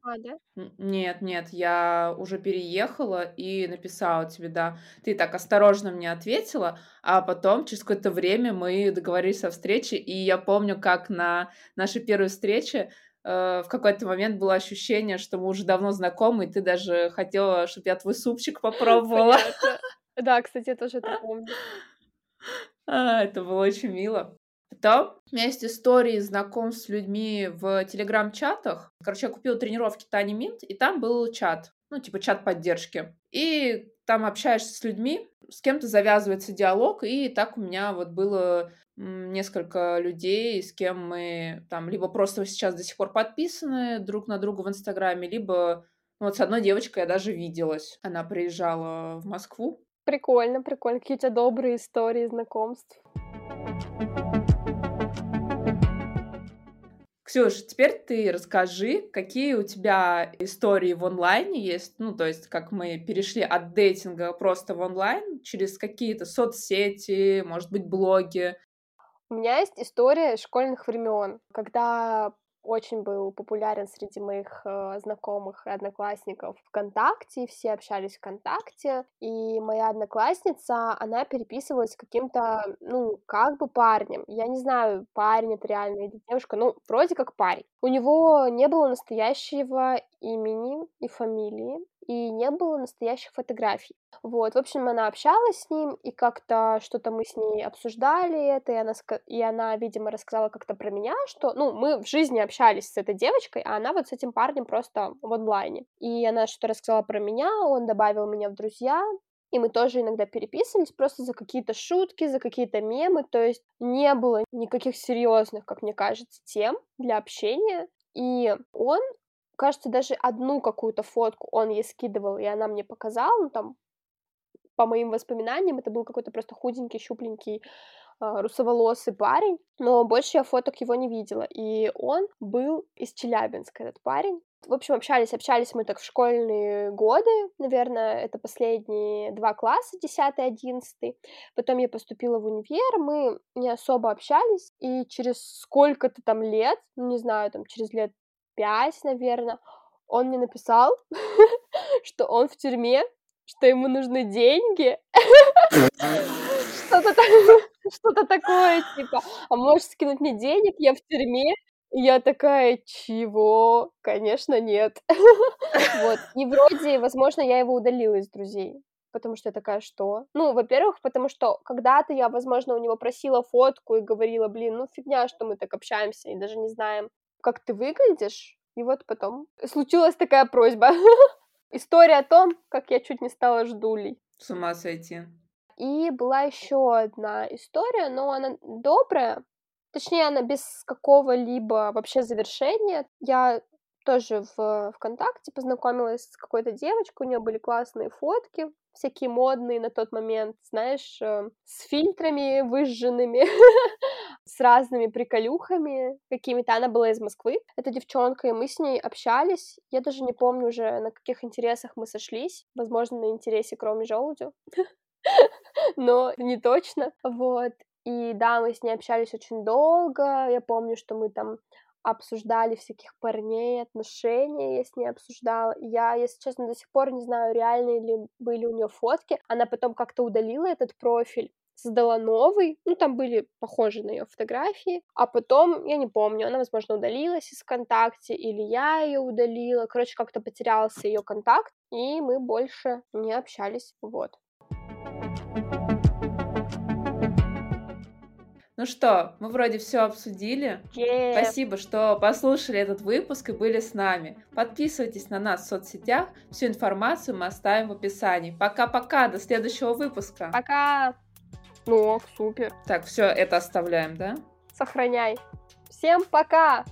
А, 0.02 0.16
да? 0.18 0.40
Н 0.56 0.72
нет, 0.78 1.22
нет, 1.22 1.48
я 1.52 2.12
уже 2.18 2.38
переехала 2.38 3.22
и 3.22 3.68
написала 3.68 4.28
тебе, 4.28 4.48
да. 4.48 4.78
Ты 5.04 5.14
так 5.14 5.34
осторожно 5.34 5.92
мне 5.92 6.10
ответила, 6.10 6.78
а 7.02 7.22
потом, 7.22 7.64
через 7.64 7.84
какое-то 7.84 8.10
время, 8.10 8.52
мы 8.52 8.90
договорились 8.90 9.44
о 9.44 9.50
встрече. 9.50 9.96
И 9.96 10.12
я 10.12 10.38
помню, 10.38 10.80
как 10.80 11.08
на 11.08 11.52
нашей 11.76 12.02
первой 12.04 12.28
встрече, 12.28 12.90
в 13.22 13.66
какой-то 13.68 14.06
момент 14.06 14.38
было 14.38 14.54
ощущение, 14.54 15.18
что 15.18 15.38
мы 15.38 15.46
уже 15.48 15.64
давно 15.64 15.92
знакомы, 15.92 16.46
и 16.46 16.50
ты 16.50 16.62
даже 16.62 17.10
хотела, 17.10 17.66
чтоб 17.66 17.84
я 17.86 17.96
твой 17.96 18.14
супчик 18.14 18.60
попробовала. 18.60 19.32
Понятно. 19.34 19.80
Да, 20.16 20.42
кстати, 20.42 20.70
я 20.70 20.76
тоже 20.76 20.98
это 20.98 21.18
помню. 21.20 21.46
А, 22.86 23.22
это 23.22 23.44
было 23.44 23.62
очень 23.62 23.90
мило. 23.90 24.36
Потом 24.70 25.20
у 25.30 25.34
меня 25.34 25.46
есть 25.46 25.64
истории 25.64 26.18
знакомств 26.18 26.86
с 26.86 26.88
людьми 26.88 27.48
в 27.52 27.84
телеграм-чатах. 27.84 28.90
Короче, 29.02 29.26
я 29.26 29.32
купила 29.32 29.56
тренировки 29.56 30.06
Тани 30.10 30.32
Минт, 30.32 30.62
и 30.62 30.74
там 30.74 31.00
был 31.00 31.30
чат, 31.32 31.72
ну, 31.90 31.98
типа 31.98 32.20
чат 32.20 32.44
поддержки. 32.44 33.14
И 33.32 33.92
там 34.10 34.26
общаешься 34.26 34.74
с 34.74 34.82
людьми, 34.82 35.30
с 35.48 35.60
кем-то 35.60 35.86
завязывается 35.86 36.50
диалог, 36.50 37.04
и 37.04 37.28
так 37.28 37.56
у 37.56 37.60
меня 37.60 37.92
вот 37.92 38.08
было, 38.08 38.72
несколько 38.96 40.00
людей, 40.00 40.60
с 40.64 40.72
кем 40.72 41.06
мы 41.10 41.64
там 41.70 41.88
либо 41.88 42.08
просто 42.08 42.44
сейчас 42.44 42.74
до 42.74 42.82
сих 42.82 42.96
пор 42.96 43.12
подписаны 43.12 44.00
друг 44.00 44.26
на 44.26 44.38
друга 44.38 44.62
в 44.62 44.68
"Инстаграме", 44.68 45.30
либо 45.30 45.86
ну, 46.18 46.26
вот 46.26 46.34
с 46.34 46.40
одной 46.40 46.60
девочкой 46.60 47.04
я 47.04 47.06
даже 47.06 47.30
виделась. 47.30 48.00
Она 48.02 48.24
приезжала 48.24 49.20
в 49.20 49.26
Москву. 49.26 49.80
Прикольно, 50.02 50.60
прикольно. 50.60 50.98
Какие 50.98 51.16
у 51.16 51.20
тя 51.20 51.30
добрые 51.30 51.76
истории 51.76 52.26
знакомств. 52.26 53.00
Ксюш, 57.30 57.64
теперь 57.64 57.92
ты 57.92 58.32
расскажи, 58.32 59.02
какие 59.12 59.54
у 59.54 59.62
тебя 59.62 60.32
истории 60.40 60.94
в 60.94 61.04
онлайне 61.04 61.64
есть. 61.64 61.94
Ну, 61.98 62.12
то 62.12 62.26
есть, 62.26 62.48
как 62.48 62.72
мы 62.72 62.98
перешли 62.98 63.40
от 63.40 63.72
дейтинга 63.72 64.32
просто 64.32 64.74
в 64.74 64.80
онлайн, 64.80 65.40
через 65.40 65.78
какие-то 65.78 66.24
соцсети, 66.24 67.42
может 67.46 67.70
быть, 67.70 67.86
блоги. 67.86 68.56
У 69.28 69.34
меня 69.34 69.60
есть 69.60 69.74
история 69.76 70.36
школьных 70.36 70.88
времен, 70.88 71.38
когда 71.54 72.32
очень 72.62 73.02
был 73.02 73.32
популярен 73.32 73.86
среди 73.88 74.20
моих, 74.20 74.62
э, 74.64 74.98
знакомых 75.02 75.66
и 75.66 75.70
одноклассников 75.70 76.56
"ВКонтакте", 76.66 77.46
все 77.46 77.72
общались 77.72 78.16
"ВКонтакте". 78.18 79.04
И 79.20 79.60
моя 79.60 79.88
одноклассница, 79.90 80.96
она 81.00 81.24
переписывалась 81.24 81.92
с 81.92 81.96
каким-то, 81.96 82.76
ну, 82.80 83.18
как 83.26 83.58
бы 83.58 83.66
парнем. 83.68 84.24
Я 84.26 84.46
не 84.48 84.58
знаю, 84.58 85.06
парень 85.14 85.54
это 85.54 85.66
реально 85.68 86.02
или 86.06 86.20
девушка, 86.28 86.56
ну, 86.56 86.76
вроде 86.88 87.14
как 87.14 87.34
парень. 87.36 87.64
У 87.82 87.88
него 87.88 88.48
не 88.48 88.68
было 88.68 88.88
настоящего 88.88 89.96
имени 90.20 90.86
и 91.00 91.08
фамилии, 91.08 91.78
и 92.10 92.30
не 92.32 92.50
было 92.50 92.76
настоящих 92.76 93.30
фотографий. 93.34 93.94
Вот, 94.24 94.54
в 94.54 94.58
общем, 94.58 94.88
она 94.88 95.06
общалась 95.06 95.60
с 95.60 95.70
ним, 95.70 95.96
и 96.02 96.10
как-то 96.10 96.80
что-то 96.82 97.12
мы 97.12 97.24
с 97.24 97.36
ней 97.36 97.64
обсуждали 97.64 98.56
это, 98.56 98.72
и 98.72 98.74
она 98.74 98.94
и 99.26 99.40
она, 99.40 99.76
видимо, 99.76 100.10
рассказала 100.10 100.48
как-то 100.48 100.74
про 100.74 100.90
меня, 100.90 101.14
что, 101.28 101.52
ну, 101.54 101.72
мы 101.72 102.02
в 102.02 102.08
жизни 102.08 102.40
общались 102.40 102.90
с 102.90 102.96
этой 102.96 103.14
девочкой, 103.14 103.62
а 103.62 103.76
она 103.76 103.92
вот 103.92 104.08
с 104.08 104.12
этим 104.12 104.32
парнем 104.32 104.64
просто 104.64 105.14
в 105.22 105.32
онлайне. 105.32 105.84
И 106.00 106.26
она 106.26 106.48
что-то 106.48 106.66
рассказала 106.66 107.02
про 107.02 107.20
меня, 107.20 107.48
он 107.64 107.86
добавил 107.86 108.26
меня 108.26 108.48
в 108.48 108.54
друзья, 108.54 109.00
и 109.52 109.60
мы 109.60 109.68
тоже 109.68 110.00
иногда 110.00 110.26
переписывались 110.26 110.90
просто 110.90 111.22
за 111.22 111.32
какие-то 111.32 111.74
шутки, 111.74 112.26
за 112.26 112.40
какие-то 112.40 112.80
мемы. 112.80 113.22
То 113.22 113.40
есть 113.40 113.62
не 113.78 114.12
было 114.14 114.44
никаких 114.50 114.96
серьезных, 114.96 115.64
как 115.64 115.82
мне 115.82 115.94
кажется, 115.94 116.40
тем 116.44 116.76
для 116.98 117.18
общения. 117.18 117.86
И 118.14 118.56
он, 118.72 119.00
кажется, 119.60 119.90
даже 119.90 120.14
одну 120.14 120.62
какую-то 120.62 121.02
фотку 121.02 121.48
он 121.52 121.68
ей 121.68 121.84
скидывал, 121.84 122.38
и 122.38 122.44
она 122.46 122.66
мне 122.66 122.82
показала. 122.82 123.42
Ну, 123.42 123.50
там, 123.50 123.76
по 124.74 124.86
моим 124.86 125.10
воспоминаниям, 125.10 125.78
это 125.78 125.90
был 125.90 126.04
какой-то 126.04 126.30
просто 126.30 126.54
худенький, 126.54 126.98
щупленький 126.98 127.62
а, 128.20 128.40
русоволосый 128.40 129.12
парень, 129.12 129.58
но 129.78 130.04
больше 130.04 130.38
я 130.38 130.44
фоток 130.44 130.80
его 130.80 130.94
не 130.94 131.08
видела. 131.08 131.42
И 131.42 131.92
он 131.94 132.26
был 132.40 132.86
из 132.94 133.12
Челябинска, 133.12 133.84
этот 133.84 134.02
парень. 134.02 134.40
В 134.66 134.72
общем, 134.72 134.94
общались, 134.94 135.34
общались 135.34 135.74
мы 135.74 135.84
так 135.84 135.98
в 135.98 136.04
школьные 136.04 136.90
годы, 136.90 137.30
наверное, 137.58 138.24
это 138.24 138.38
последние 138.38 139.32
два 139.32 139.52
класса, 139.52 139.98
10 140.00 140.38
11 140.38 141.16
Потом 141.54 141.78
я 141.78 141.88
поступила 141.88 142.38
в 142.38 142.46
универ, 142.46 142.98
мы 142.98 143.38
не 143.54 143.68
особо 143.68 144.10
общались, 144.10 144.72
и 144.78 145.04
через 145.06 145.42
сколько-то 145.60 146.22
там 146.24 146.42
лет, 146.42 146.78
ну, 146.96 147.08
не 147.08 147.18
знаю, 147.18 147.50
там, 147.50 147.66
через 147.66 147.92
лет 147.92 148.12
пять, 148.60 149.02
наверное, 149.04 149.58
он 150.06 150.26
мне 150.26 150.36
написал, 150.36 150.92
что 152.04 152.26
он 152.26 152.46
в 152.46 152.56
тюрьме, 152.58 153.02
что 153.46 153.66
ему 153.66 153.88
нужны 153.88 154.24
деньги. 154.24 154.98
Что-то 157.90 158.26
такое, 158.26 158.82
типа, 158.96 159.22
а 159.48 159.56
можешь 159.56 159.86
скинуть 159.86 160.20
мне 160.20 160.38
денег, 160.38 160.74
я 160.78 160.92
в 160.92 161.00
тюрьме, 161.08 161.54
я 161.90 162.20
такая, 162.20 162.78
чего? 162.84 163.92
Конечно, 164.02 164.60
нет. 164.60 165.02
Вот. 166.02 166.18
И 166.34 166.44
вроде, 166.44 166.98
возможно, 166.98 167.40
я 167.40 167.58
его 167.60 167.74
удалила 167.74 168.16
из 168.16 168.28
друзей. 168.28 168.82
Потому 169.12 169.36
что 169.36 169.48
я 169.48 169.52
такая, 169.52 169.80
что? 169.80 170.26
Ну, 170.34 170.52
во-первых, 170.52 171.00
потому 171.00 171.28
что 171.28 171.58
когда-то 171.64 172.12
я, 172.12 172.28
возможно, 172.28 172.74
у 172.74 172.78
него 172.78 172.96
просила 172.96 173.42
фотку 173.42 173.96
и 173.96 174.02
говорила, 174.02 174.48
блин, 174.48 174.76
ну 174.76 174.86
фигня, 174.92 175.28
что 175.28 175.46
мы 175.46 175.56
так 175.56 175.72
общаемся 175.74 176.30
и 176.30 176.36
даже 176.36 176.56
не 176.58 176.68
знаем, 176.68 177.08
как 177.40 177.60
ты 177.60 177.74
выглядишь. 177.74 178.56
И 178.76 178.82
вот 178.82 179.04
потом 179.06 179.46
случилась 179.66 180.16
такая 180.16 180.46
просьба. 180.46 180.90
История 181.70 182.18
о 182.18 182.24
том, 182.24 182.56
как 182.68 182.90
я 182.90 183.00
чуть 183.00 183.20
не 183.20 183.28
стала 183.28 183.64
ждулей. 183.64 184.20
С 184.38 184.50
ума 184.50 184.74
сойти. 184.74 185.22
И 185.76 186.10
была 186.10 186.42
еще 186.42 186.96
одна 186.96 187.46
история, 187.46 188.08
но 188.10 188.30
она 188.30 188.56
добрая, 188.62 189.44
Точнее, 189.92 190.28
она 190.28 190.42
без 190.42 190.84
какого-либо 190.86 191.90
вообще 191.92 192.22
завершения. 192.22 193.06
Я 193.18 193.60
тоже 194.04 194.44
в 194.56 194.92
ВКонтакте 194.96 195.52
познакомилась 195.52 196.30
с 196.30 196.36
какой-то 196.36 196.72
девочкой, 196.72 197.26
у 197.26 197.30
нее 197.30 197.38
были 197.40 197.58
классные 197.58 198.08
фотки, 198.08 198.70
всякие 198.92 199.28
модные 199.28 199.80
на 199.80 199.90
тот 199.90 200.10
момент, 200.12 200.56
знаешь, 200.70 201.20
э, 201.20 201.50
с 201.64 201.86
фильтрами 201.88 202.62
выжженными, 202.62 203.44
с 204.50 204.60
разными 204.60 205.06
приколюхами 205.06 206.18
какими-то. 206.28 206.74
Она 206.74 206.88
была 206.88 207.10
из 207.10 207.20
Москвы, 207.20 207.60
эта 207.76 207.90
девчонка, 207.90 208.48
и 208.48 208.52
мы 208.52 208.66
с 208.66 208.78
ней 208.80 208.98
общались. 208.98 209.78
Я 209.90 210.00
даже 210.00 210.24
не 210.24 210.32
помню 210.32 210.68
уже, 210.68 211.00
на 211.00 211.10
каких 211.12 211.44
интересах 211.44 211.92
мы 211.96 212.06
сошлись. 212.06 212.66
Возможно, 212.74 213.20
на 213.20 213.30
интересе 213.30 213.76
кроме 213.76 214.04
желудю. 214.04 214.52
но 215.96 216.32
не 216.36 216.58
точно, 216.58 217.12
вот. 217.22 217.72
И 218.04 218.32
да, 218.34 218.60
мы 218.60 218.74
с 218.74 218.82
ней 218.82 218.92
общались 218.92 219.34
очень 219.34 219.64
долго. 219.64 220.48
Я 220.48 220.60
помню, 220.60 220.96
что 220.96 221.14
мы 221.14 221.30
там 221.30 221.58
обсуждали 222.02 222.74
всяких 222.76 223.14
парней, 223.20 223.82
отношения 223.82 224.78
я 224.78 224.84
с 224.84 224.96
ней 224.96 225.06
обсуждала. 225.06 225.74
Я, 225.80 226.14
если 226.14 226.40
честно, 226.40 226.66
до 226.66 226.74
сих 226.74 226.90
пор 226.90 227.12
не 227.12 227.20
знаю, 227.20 227.54
реальные 227.54 228.00
ли 228.00 228.16
были 228.38 228.64
у 228.66 228.74
нее 228.74 228.88
фотки. 228.88 229.38
Она 229.48 229.66
потом 229.66 229.94
как-то 229.94 230.24
удалила 230.24 230.66
этот 230.66 230.96
профиль, 230.96 231.52
создала 231.80 232.18
новый, 232.18 232.78
ну, 232.84 232.94
там 232.94 233.16
были 233.16 233.48
похожи 233.58 234.02
на 234.02 234.10
ее 234.10 234.26
фотографии, 234.26 235.02
а 235.14 235.26
потом, 235.26 235.84
я 235.86 235.96
не 235.96 236.06
помню, 236.06 236.46
она, 236.46 236.58
возможно, 236.58 236.96
удалилась 236.96 237.52
из 237.52 237.60
ВКонтакте, 237.60 238.34
или 238.34 238.62
я 238.62 239.00
ее 239.00 239.20
удалила, 239.20 239.86
короче, 239.86 240.14
как-то 240.14 240.40
потерялся 240.40 241.06
ее 241.06 241.22
контакт, 241.22 241.72
и 241.90 242.20
мы 242.20 242.38
больше 242.38 243.02
не 243.12 243.32
общались, 243.32 243.94
вот. 244.02 244.38
Ну 248.76 248.86
что, 248.86 249.36
мы 249.40 249.50
вроде 249.50 249.76
все 249.76 249.98
обсудили. 249.98 250.80
Yeah. 250.96 251.32
Спасибо, 251.32 251.76
что 251.76 252.16
послушали 252.18 252.78
этот 252.78 253.02
выпуск 253.02 253.50
и 253.50 253.52
были 253.52 253.78
с 253.78 253.92
нами. 253.92 254.42
Подписывайтесь 254.54 255.28
на 255.28 255.38
нас 255.38 255.66
в 255.66 255.68
соцсетях. 255.68 256.30
Всю 256.50 256.68
информацию 256.68 257.36
мы 257.36 257.44
оставим 257.44 257.88
в 257.88 257.92
описании. 257.92 258.56
Пока-пока, 258.58 259.28
до 259.28 259.38
следующего 259.38 259.92
выпуска. 259.92 260.48
Пока. 260.50 261.14
Ну, 261.86 262.20
супер. 262.36 262.72
Так, 262.86 263.04
все 263.04 263.24
это 263.24 263.56
оставляем, 263.56 264.16
да? 264.16 264.36
Сохраняй. 264.72 265.38
Всем 265.88 266.24
пока! 266.24 266.84